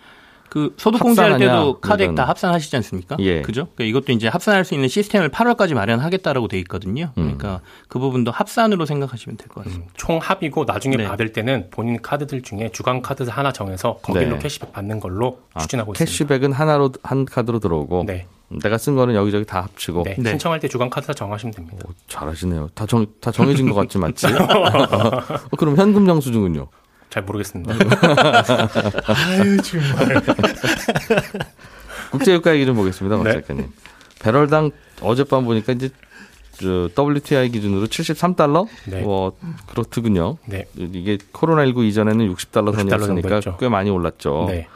그 0.50 0.72
소득 0.76 1.00
공제할 1.00 1.36
때도 1.38 1.80
카드액 1.80 2.04
이런. 2.06 2.14
다 2.14 2.28
합산하시지 2.28 2.76
않습니까? 2.76 3.16
예. 3.18 3.42
그죠? 3.42 3.66
그러니까 3.74 3.84
이것도 3.98 4.12
이제 4.12 4.28
합산할 4.28 4.64
수 4.64 4.74
있는 4.74 4.86
시스템을 4.88 5.30
8월까지 5.30 5.74
마련하겠다라고 5.74 6.46
돼 6.46 6.60
있거든요. 6.60 7.06
음. 7.18 7.36
그러니까 7.36 7.60
그 7.88 7.98
부분도 7.98 8.30
합산으로 8.30 8.86
생각하시면 8.86 9.36
될 9.36 9.48
것 9.48 9.64
같습니다. 9.64 9.86
음, 9.86 9.94
총 9.96 10.18
합이고 10.22 10.64
나중에 10.64 10.96
네. 10.96 11.08
받을 11.08 11.32
때는 11.32 11.68
본인 11.72 12.00
카드들 12.00 12.42
중에 12.42 12.70
주간 12.72 13.02
카드 13.02 13.24
하나 13.24 13.50
정해서 13.52 13.96
거길로 14.02 14.36
네. 14.36 14.38
캐시백 14.38 14.72
받는 14.72 15.00
걸로 15.00 15.40
아, 15.54 15.60
추진하고 15.60 15.92
있습니다. 15.92 16.08
캐시백은 16.08 16.52
하나로 16.52 16.92
한 17.02 17.24
카드로 17.24 17.58
들어오고 17.58 18.04
네. 18.06 18.28
내가 18.48 18.78
쓴 18.78 18.94
거는 18.94 19.16
여기저기 19.16 19.44
다 19.44 19.62
합치고 19.62 20.04
네. 20.04 20.14
네. 20.20 20.30
신청할 20.30 20.60
때 20.60 20.68
주간 20.68 20.88
카드사 20.88 21.14
정하시면 21.14 21.52
됩니다. 21.52 21.78
오, 21.88 21.92
잘하시네요. 22.06 22.68
다 22.76 22.86
정, 22.86 23.06
다 23.20 23.32
정해진 23.32 23.68
것 23.70 23.74
같지 23.74 23.98
맞지? 23.98 24.26
어, 24.38 25.56
그럼 25.58 25.76
현금 25.76 26.06
영수증은요? 26.06 26.68
잘 27.14 27.22
모르겠습니다. 27.22 27.74
아유 29.06 29.56
정말. 29.62 30.20
국제유가 32.10 32.52
얘기 32.54 32.66
좀 32.66 32.74
보겠습니다, 32.74 33.16
박 33.18 33.22
네. 33.22 33.34
작가님. 33.34 33.68
배럴당 34.18 34.72
어젯밤 35.00 35.44
보니까 35.44 35.74
이제 35.74 35.90
저 36.54 36.88
WTI 36.98 37.50
기준으로 37.50 37.86
73달러? 37.86 38.66
네. 38.86 39.02
뭐 39.02 39.36
그렇더군요. 39.68 40.38
네. 40.46 40.64
이게 40.74 41.18
코로나19 41.32 41.84
이전에는 41.84 42.34
60달러 42.34 42.72
60달러 42.72 42.74
선이었으니까 42.74 43.06
정도였죠. 43.06 43.56
꽤 43.58 43.68
많이 43.68 43.90
올랐죠. 43.90 44.46
네. 44.48 44.66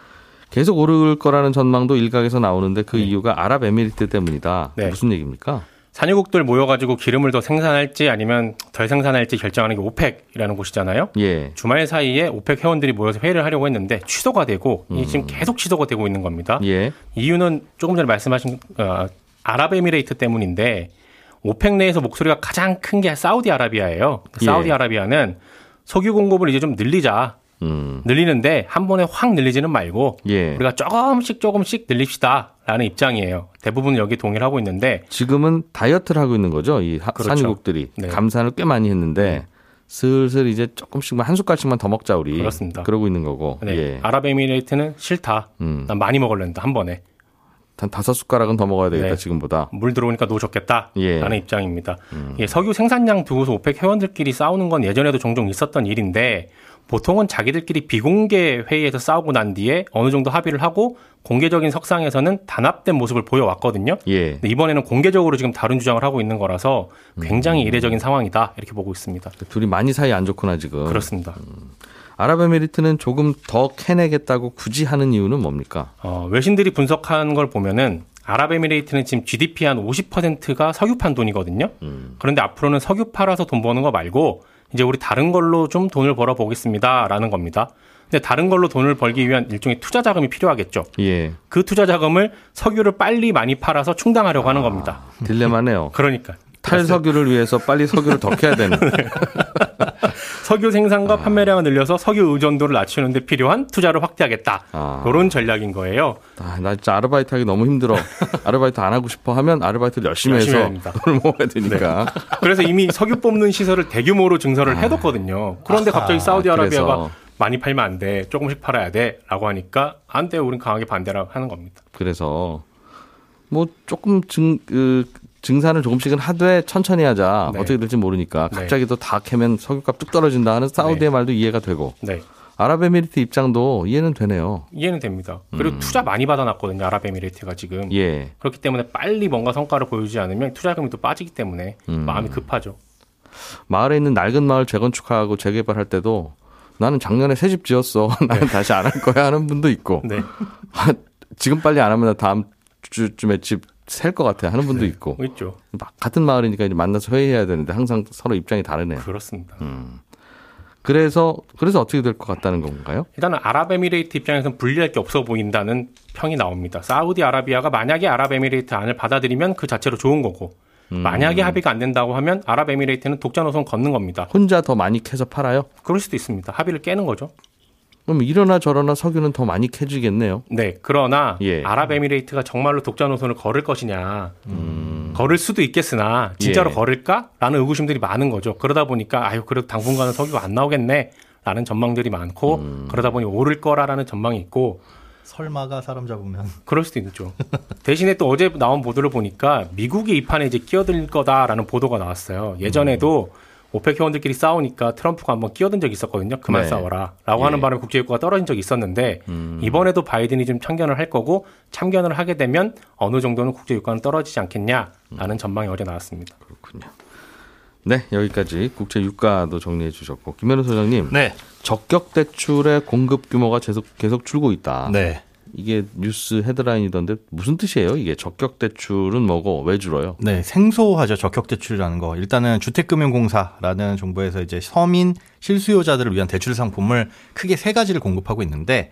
계속 0.50 0.78
오를 0.78 1.16
거라는 1.18 1.52
전망도 1.52 1.97
일각에서 1.97 2.38
나오는데 2.38 2.83
그 2.83 2.97
네. 2.99 3.02
이유가 3.02 3.45
아랍에미리트 3.45 4.09
때문이다. 4.09 4.75
네. 4.76 4.88
무슨 4.90 5.11
얘기입니까? 5.11 5.64
산유국들 5.99 6.45
모여가지고 6.45 6.95
기름을 6.95 7.33
더 7.33 7.40
생산할지 7.40 8.09
아니면 8.09 8.55
덜 8.71 8.87
생산할지 8.87 9.37
결정하는 9.37 9.75
게 9.75 9.83
OPEC이라는 9.83 10.54
곳이잖아요. 10.55 11.09
예. 11.19 11.50
주말 11.57 11.88
사이에 11.88 12.28
OPEC 12.28 12.62
회원들이 12.62 12.93
모여서 12.93 13.19
회의를 13.19 13.45
하려고 13.45 13.67
했는데 13.67 13.99
취소가 14.07 14.45
되고 14.47 14.87
이게 14.93 15.05
지금 15.07 15.26
계속 15.26 15.59
취소가 15.59 15.87
되고 15.88 16.07
있는 16.07 16.23
겁니다. 16.23 16.59
음. 16.62 16.67
예. 16.67 16.93
이유는 17.17 17.62
조금 17.78 17.97
전에 17.97 18.07
말씀하신 18.07 18.61
어, 18.78 19.07
아랍에미레이트 19.43 20.14
때문인데 20.14 20.90
OPEC 21.42 21.75
내에서 21.75 22.00
목소리가 22.00 22.38
가장 22.38 22.78
큰 22.81 23.00
게 23.00 23.17
사우디아라비아예요. 23.17 24.23
그 24.31 24.38
예. 24.43 24.45
사우디아라비아는 24.47 25.37
석유 25.85 26.14
공급을 26.14 26.49
이제 26.50 26.61
좀 26.61 26.76
늘리자. 26.76 27.38
음. 27.62 28.03
늘리는데 28.05 28.67
한 28.69 28.87
번에 28.87 29.05
확 29.11 29.35
늘리지는 29.35 29.71
말고 29.71 30.19
예. 30.27 30.55
우리가 30.55 30.73
조금씩 30.75 31.41
조금씩 31.41 31.87
늘립시다라는 31.88 32.87
입장이에요. 32.87 33.49
대부분 33.62 33.97
여기 33.97 34.17
동의를 34.17 34.45
하고 34.45 34.59
있는데 34.61 35.03
지금은 35.09 35.65
다이어트를 35.73 36.21
하고 36.23 36.35
있는 36.35 36.50
거죠. 36.50 36.81
이 36.81 36.99
하- 36.99 37.11
그렇죠. 37.11 37.29
산유국들이 37.37 37.91
네. 37.97 38.09
감산을 38.09 38.53
꽤 38.53 38.65
많이 38.65 38.88
했는데 38.91 39.47
슬슬 39.87 40.47
이제 40.47 40.69
조금씩만 40.75 41.27
한 41.27 41.35
숟갈씩만 41.35 41.79
더 41.79 41.88
먹자 41.88 42.17
우리. 42.17 42.37
그렇습니다. 42.37 42.83
그러고 42.83 43.07
있는 43.07 43.23
거고. 43.25 43.59
네, 43.62 43.77
예. 43.77 43.99
아랍에미레이트는 44.03 44.95
싫다. 44.99 45.49
음. 45.62 45.85
난 45.88 45.99
많이 45.99 46.19
먹을랜다 46.19 46.62
한 46.62 46.73
번에 46.75 47.00
한 47.81 47.91
다섯 47.91 48.12
숟가락은 48.12 48.57
더 48.57 48.67
먹어야 48.67 48.91
되겠다 48.91 49.11
네. 49.11 49.17
지금보다. 49.17 49.69
물 49.73 49.95
들어오니까 49.95 50.27
노 50.27 50.38
젓겠다라는 50.40 50.90
예. 50.97 51.21
음. 51.23 51.33
입장입니다. 51.33 51.97
예, 52.41 52.47
석유 52.49 52.73
생산량 52.73 53.25
두고서 53.25 53.53
오펙 53.53 53.81
회원들끼리 53.83 54.33
싸우는 54.33 54.69
건 54.69 54.83
예전에도 54.85 55.17
종종 55.19 55.49
있었던 55.49 55.87
일인데 55.87 56.49
보통은 56.88 57.28
자기들끼리 57.28 57.87
비공개 57.87 58.64
회의에서 58.71 58.99
싸우고 58.99 59.33
난 59.33 59.54
뒤에 59.54 59.85
어느 59.92 60.11
정도 60.11 60.30
합의를 60.30 60.62
하고 60.62 60.97
공개적인 61.23 61.71
석상에서는 61.71 62.47
단합된 62.47 62.95
모습을 62.95 63.25
보여왔거든요. 63.25 63.99
예. 64.07 64.33
근데 64.33 64.49
이번에는 64.49 64.83
공개적으로 64.85 65.37
지금 65.37 65.52
다른 65.52 65.78
주장을 65.78 66.02
하고 66.02 66.21
있는 66.21 66.38
거라서 66.38 66.88
굉장히 67.21 67.62
이례적인 67.62 67.99
상황이다 67.99 68.54
이렇게 68.57 68.73
보고 68.73 68.90
있습니다. 68.90 69.30
둘이 69.50 69.66
많이 69.66 69.92
사이 69.92 70.12
안 70.12 70.25
좋구나 70.25 70.57
지금. 70.57 70.87
그렇습니다. 70.87 71.35
아랍에미리트는 72.16 72.99
조금 72.99 73.35
더 73.47 73.68
캐내겠다고 73.76 74.50
굳이 74.50 74.85
하는 74.85 75.12
이유는 75.12 75.40
뭡니까? 75.40 75.92
어, 76.02 76.26
외신들이 76.30 76.71
분석한 76.71 77.35
걸 77.35 77.50
보면은 77.50 78.02
아랍에미레이트는 78.25 79.04
지금 79.04 79.25
GDP 79.25 79.64
한 79.66 79.78
50%가 79.78 80.73
석유 80.73 80.99
판 80.99 81.14
돈이거든요. 81.14 81.71
그런데 82.18 82.42
앞으로는 82.42 82.80
석유 82.80 83.07
팔아서 83.12 83.45
돈 83.47 83.62
버는 83.62 83.83
거 83.83 83.90
말고 83.90 84.42
이제 84.72 84.82
우리 84.82 84.98
다른 84.98 85.32
걸로 85.32 85.68
좀 85.68 85.88
돈을 85.88 86.14
벌어 86.14 86.34
보겠습니다라는 86.34 87.30
겁니다. 87.30 87.70
근데 88.10 88.20
다른 88.20 88.48
걸로 88.48 88.68
돈을 88.68 88.94
벌기 88.94 89.28
위한 89.28 89.48
일종의 89.50 89.80
투자 89.80 90.00
자금이 90.00 90.28
필요하겠죠. 90.28 90.84
예. 91.00 91.32
그 91.48 91.64
투자 91.64 91.84
자금을 91.84 92.32
석유를 92.54 92.92
빨리 92.92 93.32
많이 93.32 93.54
팔아서 93.54 93.94
충당하려고 93.94 94.48
하는 94.48 94.62
겁니다. 94.62 95.00
딜레마네요. 95.25 95.90
그러니까 95.92 96.34
탈석유를 96.62 97.30
위해서 97.30 97.58
빨리 97.58 97.87
석유를 97.87 98.18
더 98.18 98.30
캐야 98.30 98.54
되는. 98.54 98.78
석유 100.49 100.71
생산과 100.71 101.19
판매량을 101.19 101.62
늘려서 101.62 101.99
석유 101.99 102.31
의존도를 102.33 102.73
낮추는 102.73 103.12
데 103.12 103.21
필요한 103.21 103.67
투자를 103.67 104.02
확대하겠다. 104.02 104.64
아. 104.73 105.05
이런 105.07 105.28
전략인 105.28 105.73
거예요. 105.73 106.17
아, 106.38 106.57
나 106.59 106.75
진짜 106.75 106.97
아르바이트 106.97 107.35
하기 107.35 107.45
너무 107.45 107.67
힘들어. 107.67 107.95
아르바이트 108.45 108.81
안 108.81 108.95
하고 108.95 109.09
싶어 109.09 109.35
하면 109.35 109.62
아르바이트를 109.62 110.09
열심히, 110.09 110.37
열심히 110.37 110.57
해서 110.57 110.64
합니다. 110.64 110.93
돈을 111.05 111.21
모아야 111.23 111.47
되니까. 111.52 112.07
그래서 112.40 112.62
이미 112.62 112.88
석유 112.90 113.17
뽑는 113.21 113.50
시설을 113.50 113.90
대규모로 113.90 114.38
증설을 114.38 114.78
해뒀거든요. 114.78 115.59
그런데 115.67 115.90
갑자기 115.90 116.19
사우디아라비아가 116.19 116.97
그래서. 116.97 117.11
많이 117.37 117.59
팔면 117.61 117.85
안 117.85 117.99
돼, 117.99 118.25
조금씩 118.31 118.62
팔아야 118.62 118.90
돼 118.90 119.19
라고 119.28 119.49
하니까 119.49 119.97
안 120.07 120.31
돼, 120.31 120.38
우린 120.38 120.59
강하게 120.59 120.87
반대라고 120.87 121.28
하는 121.31 121.49
겁니다. 121.49 121.83
그래서 121.93 122.62
뭐 123.50 123.67
조금 123.85 124.23
증, 124.23 124.57
그, 124.64 125.05
증산을 125.42 125.83
조금씩은 125.83 126.18
하되 126.18 126.62
천천히 126.62 127.04
하자. 127.04 127.50
네. 127.54 127.61
어떻게 127.61 127.76
될지 127.78 127.97
모르니까 127.97 128.49
네. 128.52 128.61
갑자기 128.61 128.87
또 128.87 128.97
다 128.97 129.18
캐면 129.21 129.57
석유값 129.59 129.99
뚝 129.99 130.11
떨어진다 130.11 130.54
하는 130.54 130.68
사우디의 130.68 131.11
말도 131.11 131.33
이해가 131.33 131.61
되고 131.61 131.95
네, 132.00 132.21
아랍에미리트 132.57 133.21
입장도 133.21 133.87
이해는 133.87 134.14
되네요. 134.14 134.66
이해는 134.73 134.99
됩니다. 134.99 135.40
그리고 135.57 135.78
투자 135.78 136.02
많이 136.02 136.26
받아놨거든요, 136.26 136.85
아랍에미레이트가 136.85 137.54
지금. 137.54 137.85
음. 137.85 137.92
예. 137.92 138.33
그렇기 138.40 138.59
때문에 138.59 138.88
빨리 138.88 139.28
뭔가 139.28 139.52
성과를 139.52 139.87
보여주지 139.87 140.18
않으면 140.18 140.54
투자금이 140.54 140.90
또 140.90 140.97
빠지기 140.99 141.30
때문에 141.30 141.76
음. 141.88 142.00
마음이 142.04 142.28
급하죠. 142.30 142.76
마을에 143.68 143.97
있는 143.97 144.14
낡은 144.14 144.42
마을 144.42 144.66
재건축하고 144.66 145.37
재개발할 145.37 145.85
때도 145.85 146.33
나는 146.78 146.99
작년에 146.99 147.35
새 147.37 147.49
집 147.49 147.64
지었어. 147.64 148.09
나는 148.26 148.47
다시 148.49 148.73
안 148.73 148.87
할 148.87 148.92
거야 149.02 149.26
하는 149.26 149.47
분도 149.47 149.68
있고 149.71 150.02
네, 150.04 150.21
지금 151.37 151.61
빨리 151.61 151.80
안 151.80 151.92
하면 151.92 152.07
나 152.07 152.12
다음 152.14 152.45
주쯤에 152.90 153.38
집 153.38 153.62
살것 153.88 154.25
같아 154.26 154.52
하는 154.52 154.66
분도 154.66 154.85
있고 154.85 155.16
있죠. 155.25 155.57
막 155.73 155.92
같은 155.99 156.23
마을이니까 156.23 156.64
이제 156.64 156.75
만나서 156.75 157.14
회의해야 157.16 157.47
되는데 157.47 157.73
항상 157.73 158.04
서로 158.11 158.35
입장이 158.35 158.62
다르네요. 158.62 159.00
그렇습니다. 159.00 159.57
그래서 160.83 161.37
그래서 161.59 161.80
어떻게 161.80 162.00
될 162.02 162.14
것 162.14 162.26
같다는 162.26 162.61
건가요? 162.61 163.04
일단은 163.16 163.38
아랍에미레이트 163.42 164.16
입장에서는 164.16 164.57
불리할 164.59 164.92
게 164.92 165.00
없어 165.00 165.25
보인다는 165.25 165.88
평이 166.14 166.37
나옵니다. 166.37 166.80
사우디아라비아가 166.83 167.68
만약에 167.71 168.09
아랍에미레이트 168.09 168.75
안을 168.75 168.97
받아들이면 168.97 169.54
그 169.54 169.66
자체로 169.66 169.97
좋은 169.99 170.23
거고 170.23 170.52
음. 170.92 170.99
만약에 171.00 171.42
합의가 171.42 171.68
안 171.71 171.78
된다고 171.78 172.14
하면 172.16 172.42
아랍에미레이트는 172.47 173.21
독자 173.21 173.42
노선 173.42 173.64
걷는 173.66 173.90
겁니다. 173.92 174.26
혼자 174.33 174.62
더 174.62 174.75
많이 174.75 175.02
캐서 175.02 175.26
팔아요? 175.26 175.64
그럴 175.83 176.00
수도 176.00 176.16
있습니다. 176.16 176.50
합의를 176.52 176.80
깨는 176.80 177.04
거죠. 177.04 177.30
그럼 178.09 178.23
이러나 178.23 178.59
저러나 178.59 178.95
석유는 178.95 179.33
더 179.33 179.45
많이 179.45 179.69
캐지겠네요. 179.69 180.43
네. 180.50 180.77
그러나 180.81 181.37
예. 181.43 181.62
아랍에미레이트가 181.62 182.43
정말로 182.43 182.83
독자 182.83 183.07
노선을 183.07 183.35
걸을 183.35 183.62
것이냐. 183.62 184.33
걸을 185.12 185.37
수도 185.37 185.61
있겠으나 185.61 186.33
진짜로 186.38 186.71
예. 186.71 186.75
걸을까라는 186.75 187.61
의구심들이 187.61 187.99
많은 187.99 188.31
거죠. 188.31 188.55
그러다 188.57 188.87
보니까 188.87 189.29
아유 189.29 189.45
그래도 189.45 189.67
당분간은 189.67 190.15
석유가 190.15 190.43
안 190.43 190.55
나오겠네 190.55 191.11
라는 191.45 191.67
전망들이 191.67 192.09
많고 192.09 192.55
음. 192.55 192.88
그러다 192.91 193.11
보니 193.11 193.27
오를 193.27 193.61
거라라는 193.61 194.07
전망이 194.07 194.38
있고 194.38 194.81
설마가 195.25 195.83
사람 195.83 196.07
잡으면 196.07 196.47
그럴 196.65 196.85
수도 196.85 197.00
있죠. 197.00 197.35
대신에 197.83 198.15
또 198.15 198.27
어제 198.27 198.50
나온 198.55 198.81
보도를 198.81 199.11
보니까 199.11 199.67
미국이 199.77 200.17
이 200.17 200.25
판에 200.25 200.47
이제 200.47 200.57
끼어들 200.57 201.09
거다라는 201.09 201.67
보도가 201.67 201.99
나왔어요. 201.99 202.57
예전에도 202.59 203.33
오펙 203.72 204.00
회원들끼리 204.00 204.32
싸우니까 204.32 204.94
트럼프가 204.94 205.34
한번 205.34 205.52
끼어든 205.52 205.80
적이 205.80 205.92
있었거든요. 205.92 206.40
그만 206.40 206.62
네. 206.62 206.68
싸워라. 206.68 207.12
라고 207.26 207.42
예. 207.42 207.44
하는 207.44 207.60
바람에 207.60 207.80
국제유가가 207.80 208.18
떨어진 208.18 208.46
적이 208.46 208.60
있었는데 208.60 209.20
이번에도 209.60 210.02
바이든이 210.04 210.46
좀 210.46 210.58
참견을 210.58 210.98
할 210.98 211.10
거고 211.10 211.46
참견을 211.70 212.18
하게 212.18 212.38
되면 212.38 212.75
어느 212.96 213.20
정도는 213.20 213.52
국제유가는 213.52 214.00
떨어지지 214.00 214.40
않겠냐라는 214.40 215.38
전망이 215.38 215.68
어제 215.68 215.84
나왔습니다. 215.84 216.37
그렇군요. 216.38 216.87
네, 217.84 218.04
여기까지 218.12 218.70
국제 218.75 219.00
유가도 219.00 219.58
정리해 219.58 219.90
주셨고 219.90 220.34
김현우 220.37 220.62
소장님 220.62 221.10
네. 221.12 221.34
적격 221.62 222.12
대출의 222.12 222.82
공급 222.87 223.30
규모가 223.30 223.58
계속 223.60 223.84
계속 223.98 224.25
줄고 224.25 224.52
있다. 224.52 224.90
네. 224.92 225.22
이게 225.55 225.85
뉴스 225.95 226.43
헤드라인이던데 226.43 227.17
무슨 227.31 227.57
뜻이에요? 227.57 227.97
이게 227.97 228.14
적격 228.14 228.59
대출은 228.59 229.23
뭐고 229.23 229.62
왜 229.62 229.78
줄어요? 229.78 230.17
네, 230.21 230.43
생소하죠. 230.43 231.17
적격 231.17 231.47
대출이라는 231.47 231.99
거. 231.99 232.17
일단은 232.17 232.61
주택금융공사라는 232.61 233.97
정부에서 233.97 234.43
이제 234.43 234.61
서민 234.61 235.14
실수요자들을 235.40 236.14
위한 236.14 236.28
대출 236.28 236.55
상품을 236.55 237.11
크게 237.35 237.57
세 237.57 237.73
가지를 237.73 238.00
공급하고 238.00 238.43
있는데, 238.43 238.90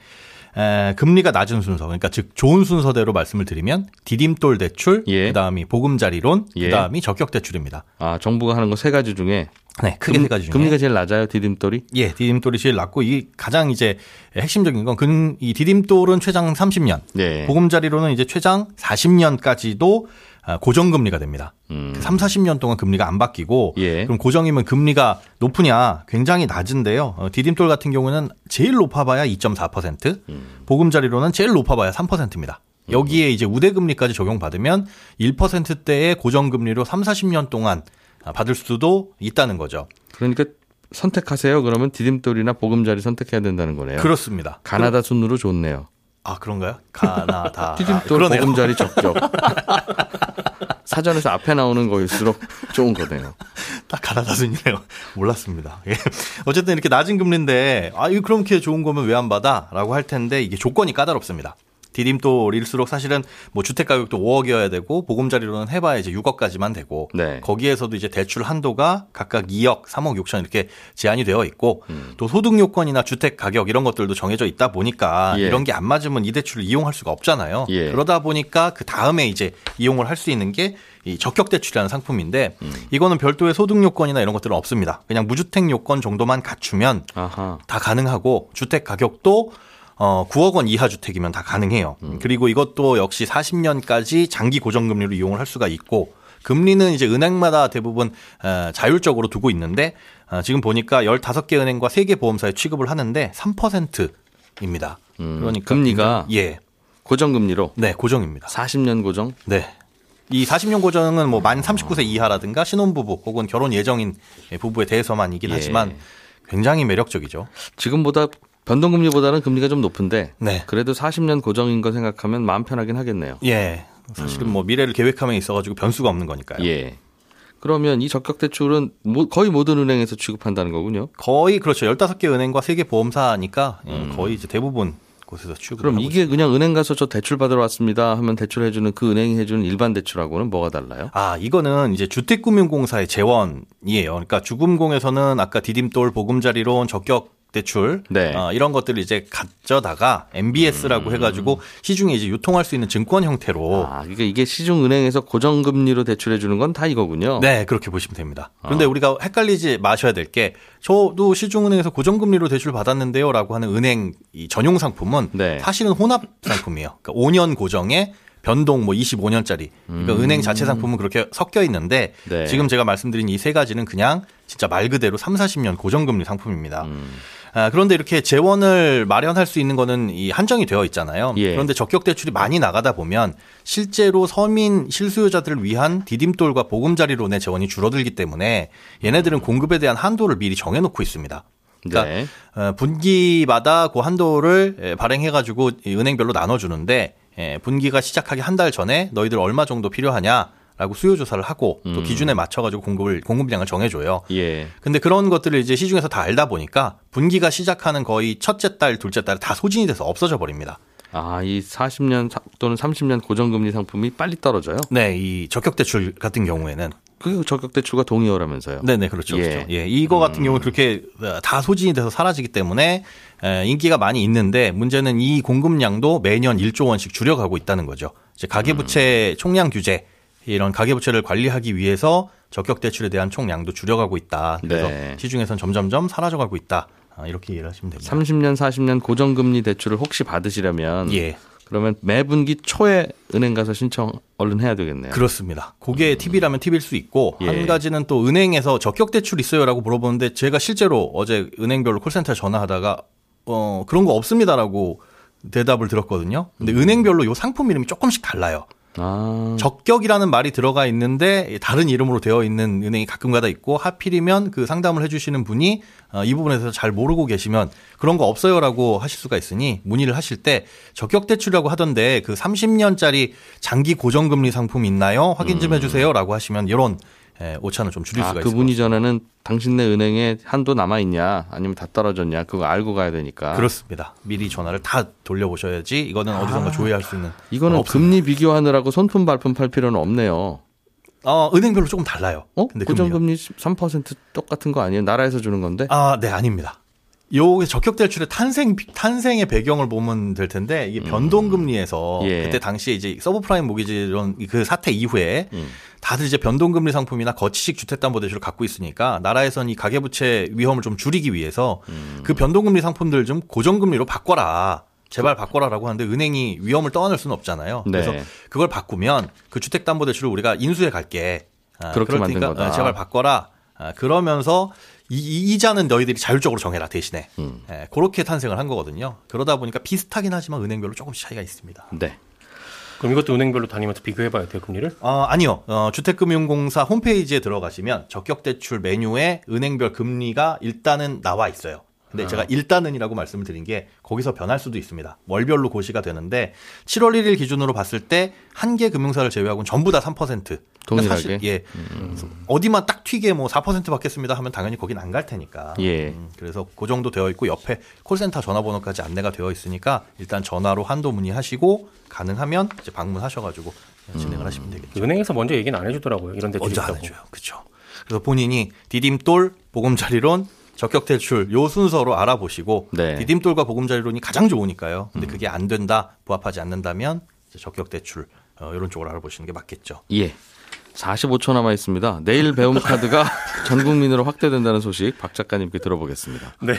에, 0.56 0.94
금리가 0.94 1.32
낮은 1.32 1.60
순서, 1.60 1.84
그러니까 1.86 2.08
즉 2.08 2.30
좋은 2.34 2.64
순서대로 2.64 3.12
말씀을 3.12 3.44
드리면 3.44 3.86
디딤돌 4.04 4.58
대출, 4.58 5.04
예. 5.06 5.26
그다음이 5.28 5.66
보금자리론, 5.66 6.46
예. 6.56 6.64
그다음이 6.66 7.00
적격 7.02 7.30
대출입니다. 7.30 7.84
아 7.98 8.18
정부가 8.20 8.56
하는 8.56 8.70
거 8.70 8.76
세 8.76 8.90
가지 8.90 9.14
중에 9.14 9.48
네, 9.82 9.96
크게 9.98 10.18
세 10.20 10.28
가지 10.28 10.44
중에 10.44 10.52
금리가 10.52 10.78
제일 10.78 10.94
낮아요 10.94 11.26
디딤돌이? 11.26 11.82
예, 11.96 12.12
디딤돌이 12.14 12.58
제일 12.58 12.76
낮고 12.76 13.02
이 13.02 13.26
가장 13.36 13.70
이제 13.70 13.98
핵심적인 14.34 14.84
건이 14.84 15.52
디딤돌은 15.54 16.20
최장 16.20 16.54
30년, 16.54 17.00
네. 17.14 17.46
보금자리로는 17.46 18.12
이제 18.12 18.24
최장 18.24 18.68
40년까지도 18.76 20.06
아, 20.06 20.08
고정금리가 20.60 21.18
됩니다. 21.18 21.54
음. 21.70 21.94
3, 21.98 22.16
40년 22.16 22.60
동안 22.60 22.76
금리가 22.76 23.06
안 23.06 23.18
바뀌고 23.18 23.74
예. 23.78 24.04
그럼 24.04 24.18
고정이면 24.18 24.64
금리가 24.64 25.20
높으냐 25.40 26.04
굉장히 26.06 26.46
낮은데요. 26.46 27.14
어, 27.16 27.28
디딤돌 27.32 27.68
같은 27.68 27.90
경우는 27.90 28.28
제일 28.48 28.74
높아봐야 28.74 29.26
2.4%, 29.26 30.20
음. 30.28 30.46
보금자리로는 30.66 31.32
제일 31.32 31.50
높아봐야 31.50 31.90
3%입니다. 31.90 32.60
여기에 32.90 33.30
이제 33.30 33.44
우대금리까지 33.44 34.14
적용받으면 34.14 34.86
1%대의 35.20 36.14
고정금리로 36.14 36.84
3, 36.84 37.02
40년 37.02 37.50
동안 37.50 37.82
아, 38.24 38.32
받을 38.32 38.54
수도 38.54 39.12
있다는 39.18 39.58
거죠. 39.58 39.88
그러니까 40.14 40.44
선택하세요. 40.92 41.62
그러면 41.62 41.90
디딤돌이나 41.90 42.52
보금자리 42.54 43.00
선택해야 43.00 43.40
된다는 43.40 43.76
거네요. 43.76 44.00
그렇습니다. 44.00 44.60
가나다 44.62 45.02
순으로 45.02 45.36
좋네요. 45.36 45.88
아 46.28 46.38
그런가요? 46.38 46.78
가나다. 46.92 47.72
아, 47.72 47.74
디딤돌 47.76 48.18
그러네요. 48.18 48.40
보금자리 48.40 48.74
적격. 48.76 49.14
사전에서 50.84 51.30
앞에 51.30 51.54
나오는 51.54 51.88
거일수록 51.88 52.38
좋은 52.72 52.94
거네요. 52.94 53.34
딱 53.88 54.00
가나다 54.02 54.34
순이네요. 54.34 54.82
몰랐습니다. 55.14 55.80
예. 55.88 55.96
어쨌든 56.44 56.72
이렇게 56.74 56.88
낮은 56.88 57.18
금리인데 57.18 57.92
아 57.96 58.08
이거 58.08 58.20
그렇게 58.22 58.60
좋은 58.60 58.82
거면 58.82 59.04
왜 59.06 59.14
안 59.16 59.28
받아?라고 59.28 59.94
할 59.94 60.02
텐데 60.02 60.42
이게 60.42 60.56
조건이 60.56 60.92
까다롭습니다. 60.92 61.56
디딤돌일수록 61.96 62.88
사실은 62.88 63.22
뭐 63.52 63.62
주택 63.62 63.88
가격도 63.88 64.18
5억이어야 64.18 64.70
되고 64.70 65.06
보금자리로는 65.06 65.68
해봐야 65.68 65.98
이제 65.98 66.10
6억까지만 66.12 66.74
되고 66.74 67.08
네. 67.14 67.40
거기에서도 67.40 67.94
이제 67.96 68.08
대출 68.08 68.42
한도가 68.42 69.06
각각 69.12 69.46
2억, 69.46 69.86
3억 69.86 70.20
6천 70.22 70.40
이렇게 70.40 70.68
제한이 70.94 71.24
되어 71.24 71.44
있고 71.44 71.82
음. 71.90 72.14
또 72.16 72.28
소득 72.28 72.58
요건이나 72.58 73.02
주택 73.02 73.36
가격 73.36 73.68
이런 73.68 73.84
것들도 73.84 74.12
정해져 74.14 74.46
있다 74.46 74.72
보니까 74.72 75.36
예. 75.38 75.42
이런 75.46 75.62
게 75.64 75.76
안 75.76 75.84
맞으면 75.84 76.24
이 76.24 76.32
대출을 76.32 76.64
이용할 76.64 76.94
수가 76.94 77.10
없잖아요. 77.10 77.66
예. 77.68 77.90
그러다 77.90 78.20
보니까 78.20 78.70
그 78.70 78.84
다음에 78.86 79.28
이제 79.28 79.52
이용을 79.78 80.08
할 80.08 80.16
수 80.16 80.30
있는 80.30 80.52
게 80.52 80.74
이 81.06 81.18
적격 81.18 81.50
대출이라는 81.50 81.88
상품인데 81.88 82.56
음. 82.62 82.72
이거는 82.90 83.18
별도의 83.18 83.54
소득 83.54 83.80
요건이나 83.80 84.20
이런 84.20 84.32
것들은 84.34 84.54
없습니다. 84.56 85.02
그냥 85.06 85.28
무주택 85.28 85.70
요건 85.70 86.00
정도만 86.00 86.42
갖추면 86.42 87.04
아하. 87.14 87.58
다 87.68 87.78
가능하고 87.78 88.50
주택 88.54 88.82
가격도 88.82 89.52
어 89.96 90.26
9억 90.30 90.54
원 90.54 90.68
이하 90.68 90.88
주택이면 90.88 91.32
다 91.32 91.42
가능해요. 91.42 91.96
음. 92.02 92.18
그리고 92.20 92.48
이것도 92.48 92.98
역시 92.98 93.24
40년까지 93.24 94.28
장기 94.30 94.60
고정금리로 94.60 95.14
이용을 95.14 95.38
할 95.38 95.46
수가 95.46 95.68
있고 95.68 96.12
금리는 96.42 96.92
이제 96.92 97.06
은행마다 97.06 97.68
대부분 97.68 98.12
어, 98.44 98.70
자율적으로 98.72 99.28
두고 99.28 99.50
있는데 99.50 99.94
어, 100.30 100.42
지금 100.42 100.60
보니까 100.60 101.02
15개 101.04 101.54
은행과 101.58 101.88
3개 101.88 102.20
보험사에 102.20 102.52
취급을 102.52 102.90
하는데 102.90 103.32
3%입니다. 103.34 104.98
음, 105.20 105.38
그러니까 105.40 105.64
금리가 105.74 106.26
예. 106.32 106.58
고정 107.02 107.32
금리로 107.32 107.72
네, 107.76 107.92
고정입니다. 107.92 108.48
40년 108.48 109.02
고정? 109.02 109.32
네. 109.46 109.66
이 110.30 110.44
40년 110.44 110.82
고정은 110.82 111.28
뭐 111.28 111.40
만 111.40 111.60
39세 111.62 112.04
이하라든가 112.04 112.64
신혼부부 112.64 113.22
혹은 113.24 113.46
결혼 113.46 113.72
예정인 113.72 114.14
부부에 114.60 114.84
대해서만이긴 114.84 115.50
예. 115.50 115.54
하지만 115.54 115.96
굉장히 116.48 116.84
매력적이죠. 116.84 117.46
지금보다 117.76 118.26
변동금리보다는 118.66 119.40
금리가 119.40 119.68
좀 119.68 119.80
높은데 119.80 120.34
네. 120.38 120.62
그래도 120.66 120.92
40년 120.92 121.42
고정인 121.42 121.80
거 121.80 121.92
생각하면 121.92 122.42
마음 122.44 122.64
편하긴 122.64 122.96
하겠네요. 122.96 123.38
예. 123.44 123.86
사실은 124.12 124.50
뭐 124.50 124.62
미래를 124.62 124.92
계획하면 124.92 125.34
있어가지고 125.36 125.74
변수가 125.74 126.08
없는 126.08 126.26
거니까요. 126.26 126.58
음. 126.60 126.66
예. 126.66 126.98
그러면 127.60 128.02
이 128.02 128.08
적격 128.08 128.38
대출은 128.38 128.90
모- 129.02 129.28
거의 129.28 129.50
모든 129.50 129.78
은행에서 129.78 130.14
취급한다는 130.16 130.70
거군요. 130.72 131.08
거의 131.16 131.58
그렇죠. 131.58 131.86
15개 131.86 132.30
은행과 132.32 132.60
3개 132.60 132.86
보험사니까 132.88 133.80
예, 133.88 134.08
거의 134.14 134.34
이제 134.34 134.46
대부분 134.46 134.94
곳에서 135.26 135.54
취급을 135.54 135.78
음. 135.90 135.94
그럼 135.94 136.00
이게 136.00 136.20
있습니다. 136.22 136.30
그냥 136.30 136.54
은행 136.54 136.74
가서 136.74 136.94
저 136.94 137.06
대출 137.06 137.36
받으러 137.38 137.60
왔습니다 137.62 138.16
하면 138.16 138.36
대출해 138.36 138.70
주는 138.70 138.92
그 138.92 139.10
은행이 139.10 139.38
해 139.38 139.46
주는 139.46 139.64
일반 139.64 139.92
대출하고는 139.94 140.50
뭐가 140.50 140.68
달라요? 140.68 141.10
아, 141.14 141.36
이거는 141.40 141.94
이제 141.94 142.06
주택금융공사의 142.06 143.08
재원이에요. 143.08 143.64
그러니까 144.12 144.40
주금공에서는 144.42 145.40
아까 145.40 145.58
디딤돌 145.60 146.12
보금자리론 146.12 146.86
적격 146.86 147.35
대출 147.60 148.02
네. 148.10 148.34
어, 148.34 148.52
이런 148.52 148.72
것들을 148.72 149.02
이제 149.02 149.24
가져다가 149.30 150.26
MBS라고 150.34 151.10
해가지고 151.12 151.60
시중에 151.80 152.12
이제 152.12 152.26
유통할 152.26 152.64
수 152.64 152.74
있는 152.74 152.86
증권 152.88 153.24
형태로 153.24 153.86
아, 153.86 154.00
그러니까 154.02 154.24
이게 154.24 154.44
시중 154.44 154.84
은행에서 154.84 155.22
고정금리로 155.22 156.04
대출해 156.04 156.38
주는 156.38 156.58
건 156.58 156.66
다 156.76 156.86
이거군요. 156.86 157.38
네, 157.40 157.64
그렇게 157.64 157.90
보시면 157.90 158.14
됩니다. 158.16 158.50
그런데 158.62 158.84
아. 158.84 158.88
우리가 158.88 159.16
헷갈리지 159.22 159.78
마셔야 159.78 160.12
될 160.12 160.26
게 160.26 160.54
저도 160.82 161.34
시중은행에서 161.34 161.90
고정금리로 161.90 162.48
대출 162.48 162.72
받았는데요라고 162.72 163.54
하는 163.54 163.74
은행 163.74 164.12
이 164.32 164.48
전용 164.48 164.76
상품은 164.76 165.30
네. 165.32 165.58
사실은 165.60 165.92
혼합 165.92 166.22
상품이에요. 166.42 166.98
그러니까 167.00 167.12
5년 167.12 167.56
고정에 167.56 168.12
변동 168.46 168.84
뭐 168.84 168.94
25년짜리. 168.94 169.70
그러니까 169.88 170.14
은행 170.14 170.40
자체 170.40 170.64
상품은 170.64 170.98
그렇게 170.98 171.26
섞여 171.32 171.64
있는데 171.64 172.14
음. 172.26 172.30
네. 172.30 172.46
지금 172.46 172.68
제가 172.68 172.84
말씀드린 172.84 173.28
이 173.28 173.38
세 173.38 173.52
가지는 173.52 173.84
그냥 173.84 174.22
진짜 174.46 174.68
말 174.68 174.88
그대로 174.88 175.16
3, 175.16 175.34
40년 175.34 175.76
고정금리 175.76 176.24
상품입니다. 176.24 176.82
음. 176.84 177.10
아, 177.54 177.70
그런데 177.70 177.94
이렇게 177.96 178.20
재원을 178.20 179.04
마련할 179.06 179.46
수 179.46 179.58
있는 179.58 179.74
거는 179.74 180.10
이 180.10 180.30
한정이 180.30 180.64
되어 180.66 180.84
있잖아요. 180.84 181.34
예. 181.38 181.50
그런데 181.52 181.74
적격 181.74 182.04
대출이 182.04 182.30
많이 182.30 182.60
나가다 182.60 182.92
보면 182.92 183.34
실제로 183.64 184.26
서민 184.28 184.88
실수요자들을 184.90 185.64
위한 185.64 186.04
디딤돌과 186.04 186.64
보금자리론의 186.64 187.40
재원이 187.40 187.66
줄어들기 187.66 188.14
때문에 188.14 188.70
얘네들은 189.04 189.40
공급에 189.40 189.78
대한 189.78 189.96
한도를 189.96 190.36
미리 190.36 190.54
정해놓고 190.54 191.02
있습니다. 191.02 191.42
그러니까 191.82 192.04
네. 192.04 192.26
어, 192.54 192.72
분기마다 192.76 193.88
그 193.88 193.98
한도를 194.00 194.76
에, 194.80 194.94
발행해가지고 194.94 195.70
이 195.84 195.96
은행별로 195.96 196.32
나눠주는데 196.32 197.14
에, 197.38 197.58
분기가 197.58 198.00
시작하기 198.00 198.40
한 198.40 198.56
달 198.56 198.70
전에 198.72 199.10
너희들 199.12 199.38
얼마 199.38 199.64
정도 199.64 199.90
필요하냐. 199.90 200.50
라고 200.78 200.92
수요 200.92 201.16
조사를 201.16 201.42
하고 201.42 201.80
또 201.84 201.90
음. 201.90 202.04
기준에 202.04 202.34
맞춰 202.34 202.60
가지고 202.60 202.82
공급을 202.82 203.22
공급량을 203.22 203.64
정해 203.64 203.88
줘요. 203.88 204.20
예. 204.30 204.66
근데 204.82 204.98
그런 204.98 205.30
것들을 205.30 205.58
이제 205.58 205.74
시중에서 205.74 206.08
다 206.08 206.20
알다 206.20 206.48
보니까 206.50 206.98
분기가 207.10 207.48
시작하는 207.48 208.04
거의 208.04 208.38
첫째 208.38 208.76
달, 208.76 208.98
둘째 208.98 209.22
달 209.22 209.38
다 209.38 209.54
소진이 209.54 209.86
돼서 209.86 210.04
없어져 210.04 210.36
버립니다. 210.36 210.78
아, 211.12 211.40
이 211.42 211.62
40년 211.62 212.30
사- 212.30 212.40
또는 212.58 212.76
30년 212.76 213.22
고정금리 213.24 213.72
상품이 213.72 214.10
빨리 214.10 214.36
떨어져요? 214.38 214.76
네, 214.90 215.16
이 215.16 215.48
적격 215.48 215.76
대출 215.76 216.14
같은 216.14 216.44
경우에는 216.44 216.90
그게 217.18 217.42
적격 217.46 217.72
대출과 217.72 218.02
동의어라면서요? 218.04 218.82
네네 218.82 219.08
그렇죠. 219.08 219.38
예. 219.38 219.48
그렇죠. 219.48 219.66
예, 219.70 219.88
이거 219.88 220.18
같은 220.18 220.42
경우는 220.44 220.60
그렇게 220.60 221.00
다 221.42 221.62
소진이 221.62 221.94
돼서 221.94 222.10
사라지기 222.10 222.48
때문에 222.48 222.84
에, 222.92 223.04
인기가 223.66 223.98
많이 223.98 224.22
있는데 224.24 224.70
문제는 224.70 225.20
이 225.20 225.40
공급량도 225.42 226.20
매년 226.20 226.56
1조 226.58 226.86
원씩 226.86 227.12
줄여가고 227.12 227.56
있다는 227.56 227.86
거죠. 227.86 228.10
이제 228.34 228.46
가계부채 228.46 229.36
총량 229.38 229.70
규제 229.70 230.06
이런 230.46 230.72
가계부채를 230.72 231.22
관리하기 231.22 231.76
위해서 231.76 232.30
적격 232.50 232.80
대출에 232.80 233.08
대한 233.08 233.30
총량도 233.30 233.72
줄여가고 233.72 234.16
있다. 234.16 234.58
그래서 234.60 234.88
네. 234.88 235.16
시중에선 235.18 235.58
점점점 235.58 236.08
사라져가고 236.08 236.56
있다. 236.56 236.88
아, 237.16 237.26
이렇게 237.26 237.54
이해를 237.54 237.70
하시면 237.70 237.90
됩니다. 237.90 238.14
30년, 238.14 238.54
40년 238.56 239.02
고정금리 239.02 239.62
대출을 239.62 239.96
혹시 239.96 240.22
받으시려면 240.22 241.12
예. 241.12 241.36
그러면 241.64 241.96
매 242.00 242.22
분기 242.22 242.54
초에 242.54 243.08
은행 243.34 243.52
가서 243.54 243.72
신청 243.72 244.12
얼른 244.38 244.60
해야 244.60 244.76
되겠네요. 244.76 245.10
그렇습니다. 245.12 245.74
그게 245.80 246.14
팁이라면 246.16 246.60
팁일 246.60 246.80
수 246.80 246.94
있고 246.94 247.36
예. 247.40 247.46
한 247.46 247.66
가지는 247.66 248.04
또 248.04 248.24
은행에서 248.26 248.78
적격 248.78 249.10
대출 249.10 249.40
있어요라고 249.40 249.80
물어보는데 249.80 250.34
제가 250.34 250.60
실제로 250.60 251.10
어제 251.14 251.50
은행별로 251.58 251.98
콜센터에 252.00 252.36
전화하다가 252.36 253.02
어 253.46 253.84
그런 253.86 254.04
거 254.04 254.12
없습니다라고 254.12 255.00
대답을 255.50 255.88
들었거든요. 255.88 256.50
근데 256.58 256.72
은행별로 256.72 257.24
요 257.24 257.34
상품 257.34 257.70
이름이 257.70 257.86
조금씩 257.86 258.22
달라요. 258.22 258.66
아, 258.98 259.56
적격이라는 259.58 260.30
말이 260.30 260.50
들어가 260.52 260.86
있는데 260.86 261.58
다른 261.60 261.88
이름으로 261.88 262.20
되어 262.20 262.42
있는 262.42 262.82
은행이 262.82 263.06
가끔가다 263.06 263.46
있고 263.48 263.76
하필이면 263.76 264.50
그 264.50 264.66
상담을 264.66 265.02
해주시는 265.02 265.44
분이 265.44 265.82
어, 266.12 266.24
이 266.24 266.34
부분에서 266.34 266.70
잘 266.70 266.92
모르고 266.92 267.26
계시면 267.26 267.70
그런 267.98 268.16
거 268.16 268.24
없어요라고 268.24 268.98
하실 268.98 269.18
수가 269.18 269.36
있으니 269.36 269.80
문의를 269.84 270.16
하실 270.16 270.38
때 270.38 270.64
적격 270.94 271.26
대출이라고 271.26 271.68
하던데 271.68 272.22
그 272.22 272.34
30년짜리 272.34 273.32
장기 273.60 273.94
고정금리 273.94 274.50
상품 274.50 274.84
있나요? 274.84 275.34
확인 275.36 275.60
좀 275.60 275.74
해주세요라고 275.74 276.32
하시면 276.32 276.68
이런 276.68 276.98
예, 277.40 277.58
오차는 277.60 277.90
좀 277.90 278.02
줄일 278.02 278.24
아 278.24 278.28
수가 278.28 278.40
것 278.40 278.48
그분이 278.48 278.76
전에는 278.76 279.20
당신네 279.42 279.86
은행에 279.86 280.38
한도 280.44 280.74
남아 280.74 281.00
있냐 281.00 281.46
아니면 281.50 281.74
다 281.74 281.86
떨어졌냐 281.92 282.44
그거 282.44 282.64
알고 282.64 282.94
가야 282.94 283.10
되니까. 283.10 283.54
그렇습니다. 283.54 284.14
미리 284.22 284.48
전화를 284.48 284.80
다 284.80 285.04
돌려보셔야지 285.24 286.00
이거는 286.00 286.34
어디선가 286.34 286.70
조회할 286.70 287.02
수 287.02 287.16
있는 287.16 287.30
이거는. 287.50 287.82
금리 287.84 288.22
비교하느라고 288.22 288.90
손품 288.90 289.26
발품 289.26 289.54
팔 289.54 289.68
필요는 289.68 289.98
없네요. 290.00 290.60
어, 291.24 291.50
은행별로 291.54 291.86
조금 291.86 292.04
달라요. 292.04 292.44
어? 292.54 292.68
근데. 292.68 292.84
고정금리 292.84 293.34
3% 293.34 294.14
똑같은 294.32 294.72
거 294.72 294.80
아니에요? 294.80 295.02
나라에서 295.02 295.40
주는 295.40 295.60
건데? 295.60 295.86
아, 295.90 296.18
네, 296.20 296.28
아닙니다. 296.28 296.80
요 297.34 297.64
적격 297.64 297.96
대출의 297.96 298.28
탄생 298.30 298.76
탄생의 298.94 299.46
배경을 299.46 299.88
보면 299.88 300.34
될 300.34 300.46
텐데 300.46 300.86
이게 300.88 301.00
변동 301.00 301.48
금리에서 301.48 302.20
예. 302.22 302.44
그때 302.44 302.60
당시에 302.60 302.94
이제 302.94 303.18
서브프라임 303.20 303.66
모기지 303.66 303.92
이런 303.92 304.36
그 304.46 304.64
사태 304.64 304.92
이후에 304.92 305.48
음. 305.52 305.66
다들 306.06 306.24
이제 306.24 306.36
변동금리 306.36 306.92
상품이나 306.92 307.32
거치식 307.32 307.76
주택담보대출을 307.78 308.38
갖고 308.38 308.64
있으니까 308.64 309.18
나라에서는 309.24 309.68
이 309.70 309.74
가계부채 309.74 310.50
위험을 310.52 310.80
좀 310.80 310.96
줄이기 310.96 311.34
위해서 311.34 311.82
음. 311.88 312.20
그 312.22 312.32
변동금리 312.32 312.80
상품들 312.80 313.24
좀 313.24 313.40
고정금리로 313.40 314.04
바꿔라. 314.04 314.84
제발 315.10 315.34
바꿔라라고 315.34 315.88
하는데 315.88 316.04
은행이 316.04 316.58
위험을 316.60 316.92
떠안을 316.92 317.18
수는 317.18 317.34
없잖아요. 317.34 317.82
네. 317.86 317.90
그래서 318.04 318.24
그걸 318.50 318.68
바꾸면 318.68 319.30
그 319.50 319.58
주택담보대출을 319.58 320.30
우리가 320.30 320.54
인수해 320.60 320.90
갈게. 320.90 321.48
아, 321.82 321.90
그렇게 321.90 322.16
만든 322.18 322.38
거다. 322.38 322.68
어, 322.68 322.70
제발 322.70 322.94
바꿔라. 322.94 323.48
아, 323.74 323.92
그러면서 323.92 324.70
이, 325.08 325.18
이 325.18 325.54
이 325.54 325.58
자는 325.58 325.88
너희들이 325.88 326.18
자율적으로 326.20 326.60
정해라 326.60 326.86
대신에 326.86 327.28
음. 327.40 327.64
예, 327.70 327.88
그렇게 327.90 328.22
탄생을 328.22 328.58
한 328.60 328.68
거거든요. 328.68 329.16
그러다 329.28 329.56
보니까 329.56 329.80
비슷하긴 329.80 330.32
하지만 330.32 330.62
은행별로 330.62 330.94
조금씩 330.94 331.26
차이가 331.28 331.42
있습니다. 331.42 331.86
네. 331.98 332.16
그럼 332.98 333.12
이것도 333.12 333.34
은행별로 333.34 333.66
다니면서 333.66 334.02
비교해봐야 334.02 334.48
돼요 334.48 334.60
금리를? 334.62 334.90
어, 335.00 335.26
아니요. 335.28 335.62
어, 335.66 335.90
주택금융공사 335.92 336.82
홈페이지에 336.82 337.40
들어가시면 337.40 338.06
적격대출 338.08 338.80
메뉴에 338.80 339.42
은행별 339.48 339.92
금리가 339.92 340.58
일단은 340.60 341.20
나와 341.20 341.48
있어요. 341.48 341.85
근데 342.16 342.28
제가 342.28 342.44
일단은이라고 342.48 343.14
말씀을 343.14 343.44
드린 343.44 343.64
게 343.64 343.88
거기서 344.02 344.34
변할 344.34 344.58
수도 344.58 344.78
있습니다. 344.78 345.18
월별로 345.26 345.70
고시가 345.70 346.00
되는데 346.02 346.54
7월 346.86 347.12
1일 347.20 347.36
기준으로 347.38 347.72
봤을 347.72 348.00
때 348.00 348.32
한 348.54 348.76
개 348.76 348.88
금융사를 348.88 349.28
제외하고는 349.28 349.64
전부 349.66 349.92
다 349.92 350.00
3%. 350.00 350.58
동일하게? 350.86 351.08
사실, 351.08 351.38
예. 351.42 351.64
그래서 352.06 352.26
어디만 352.46 352.86
딱 352.86 353.02
튀게 353.04 353.32
뭐 353.32 353.48
4% 353.48 353.90
받겠습니다 353.90 354.34
하면 354.34 354.52
당연히 354.52 354.76
거긴 354.78 354.98
안 354.98 355.10
갈 355.10 355.26
테니까. 355.26 355.74
예. 355.80 356.08
음, 356.08 356.30
그래서 356.38 356.66
그 356.76 356.86
정도 356.86 357.10
되어 357.10 357.28
있고 357.30 357.48
옆에 357.48 357.80
콜센터 358.04 358.40
전화번호까지 358.40 359.02
안내가 359.02 359.30
되어 359.32 359.50
있으니까 359.52 360.04
일단 360.18 360.42
전화로 360.42 360.84
한도 360.84 361.10
문의하시고 361.12 361.88
가능하면 362.08 362.68
이제 362.80 362.90
방문하셔가지고 362.92 363.74
진행을 364.16 364.46
하시면 364.46 364.70
되겠죠. 364.70 365.02
은행에서 365.02 365.32
먼저 365.34 365.54
얘기는 365.54 365.76
안 365.78 365.86
해주더라고요. 365.88 366.34
이런 366.34 366.52
대출이 366.52 366.68
먼저 366.74 366.80
안. 366.82 366.96
해줘요. 366.96 367.18
그렇죠. 367.30 367.62
그래서 368.06 368.22
본인이 368.22 368.70
디딤돌, 368.88 369.52
보금자리론, 369.72 370.46
적격 370.76 371.06
대출 371.06 371.50
요 371.52 371.68
순서로 371.68 372.16
알아보시고 372.16 372.90
네. 372.92 373.16
디딤돌과 373.24 373.64
보금자리론이 373.64 374.20
가장 374.20 374.48
좋으니까요. 374.48 375.10
근데 375.12 375.26
그게 375.26 375.48
안 375.48 375.66
된다, 375.66 376.16
부합하지 376.24 376.60
않는다면 376.60 377.22
이제 377.48 377.58
적격 377.58 377.90
대출 377.90 378.26
어, 378.60 378.72
이런 378.74 378.88
쪽으로 378.90 379.10
알아보시는 379.10 379.46
게 379.46 379.52
맞겠죠. 379.52 380.02
예. 380.12 380.32
45초 380.94 381.52
남아 381.52 381.72
있습니다. 381.72 382.20
내일 382.24 382.54
배움 382.54 382.78
카드가 382.78 383.24
전 383.66 383.84
국민으로 383.84 384.24
확대된다는 384.24 384.80
소식 384.80 385.18
박 385.18 385.34
작가님께 385.34 385.78
들어보겠습니다. 385.78 386.54
네. 386.62 386.74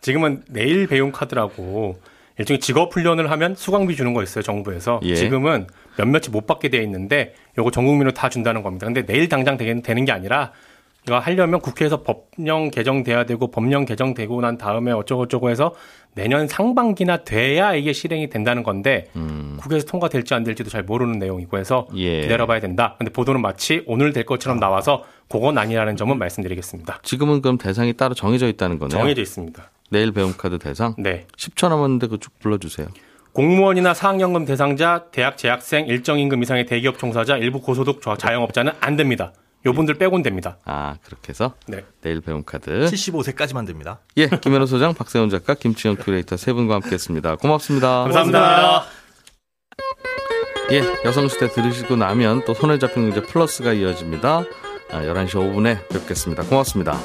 지금은 0.00 0.42
내일 0.48 0.86
배움 0.86 1.12
카드라고 1.12 2.00
일종의 2.38 2.60
직업 2.60 2.94
훈련을 2.94 3.30
하면 3.30 3.54
수강비 3.54 3.96
주는 3.96 4.14
거 4.14 4.22
있어요 4.22 4.42
정부에서 4.42 5.00
예. 5.02 5.14
지금은 5.14 5.66
몇몇이 5.98 6.30
못 6.30 6.46
받게 6.46 6.70
돼 6.70 6.82
있는데 6.82 7.34
요거 7.58 7.70
전 7.70 7.84
국민으로 7.84 8.12
다 8.12 8.30
준다는 8.30 8.62
겁니다. 8.62 8.86
근데 8.86 9.04
내일 9.04 9.28
당장 9.28 9.58
되는 9.58 10.04
게 10.04 10.12
아니라 10.12 10.52
하려면 11.08 11.60
국회에서 11.60 12.02
법령 12.02 12.70
개정돼야 12.70 13.24
되고 13.24 13.50
법령 13.50 13.84
개정되고 13.86 14.40
난 14.42 14.58
다음에 14.58 14.92
어쩌고저쩌고 14.92 15.50
해서 15.50 15.74
내년 16.14 16.46
상반기나 16.46 17.18
돼야 17.24 17.74
이게 17.74 17.92
실행이 17.92 18.28
된다는 18.28 18.62
건데 18.62 19.08
국회에서 19.58 19.86
통과될지 19.86 20.34
안 20.34 20.44
될지도 20.44 20.68
잘 20.70 20.82
모르는 20.82 21.18
내용이고 21.18 21.58
해서 21.58 21.86
음. 21.92 21.98
예. 21.98 22.20
기다려봐야 22.22 22.60
된다. 22.60 22.94
근데 22.98 23.12
보도는 23.12 23.40
마치 23.40 23.82
오늘 23.86 24.12
될 24.12 24.24
것처럼 24.26 24.58
나와서 24.60 25.04
그건 25.28 25.56
아니라는 25.58 25.96
점은 25.96 26.18
말씀드리겠습니다. 26.18 27.00
지금은 27.02 27.40
그럼 27.40 27.56
대상이 27.58 27.92
따로 27.94 28.14
정해져 28.14 28.46
있다는 28.48 28.78
거네요. 28.78 28.98
정해져 28.98 29.22
있습니다. 29.22 29.70
내일 29.90 30.12
배움 30.12 30.34
카드 30.36 30.58
대상 30.58 30.94
네. 30.98 31.26
10초 31.36 31.68
남았는데 31.68 32.06
그 32.08 32.18
쭉 32.18 32.32
불러주세요. 32.40 32.88
공무원이나 33.32 33.94
사학연금 33.94 34.44
대상자, 34.44 35.04
대학 35.12 35.38
재학생, 35.38 35.86
일정 35.86 36.18
임금 36.18 36.42
이상의 36.42 36.66
대기업 36.66 36.98
종사자, 36.98 37.36
일부 37.36 37.60
고소득 37.60 38.02
자- 38.02 38.16
자영업자는 38.16 38.72
안 38.80 38.96
됩니다. 38.96 39.32
요분들 39.66 39.94
빼곤 39.94 40.22
됩니다. 40.22 40.58
아 40.64 40.96
그렇게 41.04 41.30
해서 41.30 41.54
네. 41.66 41.84
내일 42.00 42.20
배움 42.20 42.44
카드. 42.44 42.70
75세까지만 42.70 43.66
됩니다. 43.66 44.00
예, 44.16 44.28
김현우 44.28 44.66
소장, 44.66 44.94
박세훈 44.94 45.28
작가, 45.28 45.54
김치영 45.54 45.96
큐레이터 45.96 46.36
세 46.36 46.52
분과 46.52 46.74
함께 46.74 46.90
했습니다. 46.92 47.36
고맙습니다. 47.36 48.04
감사합니다. 48.04 48.84
예, 50.72 50.82
여성시대 51.04 51.48
들으시고 51.48 51.96
나면 51.96 52.44
또 52.44 52.54
손에 52.54 52.78
잡힌 52.78 53.10
경제 53.10 53.26
플러스가 53.26 53.72
이어집니다. 53.72 54.44
아, 54.92 55.02
11시 55.02 55.30
5분에 55.30 55.88
뵙겠습니다. 55.88 56.44
고맙습니다. 56.44 56.96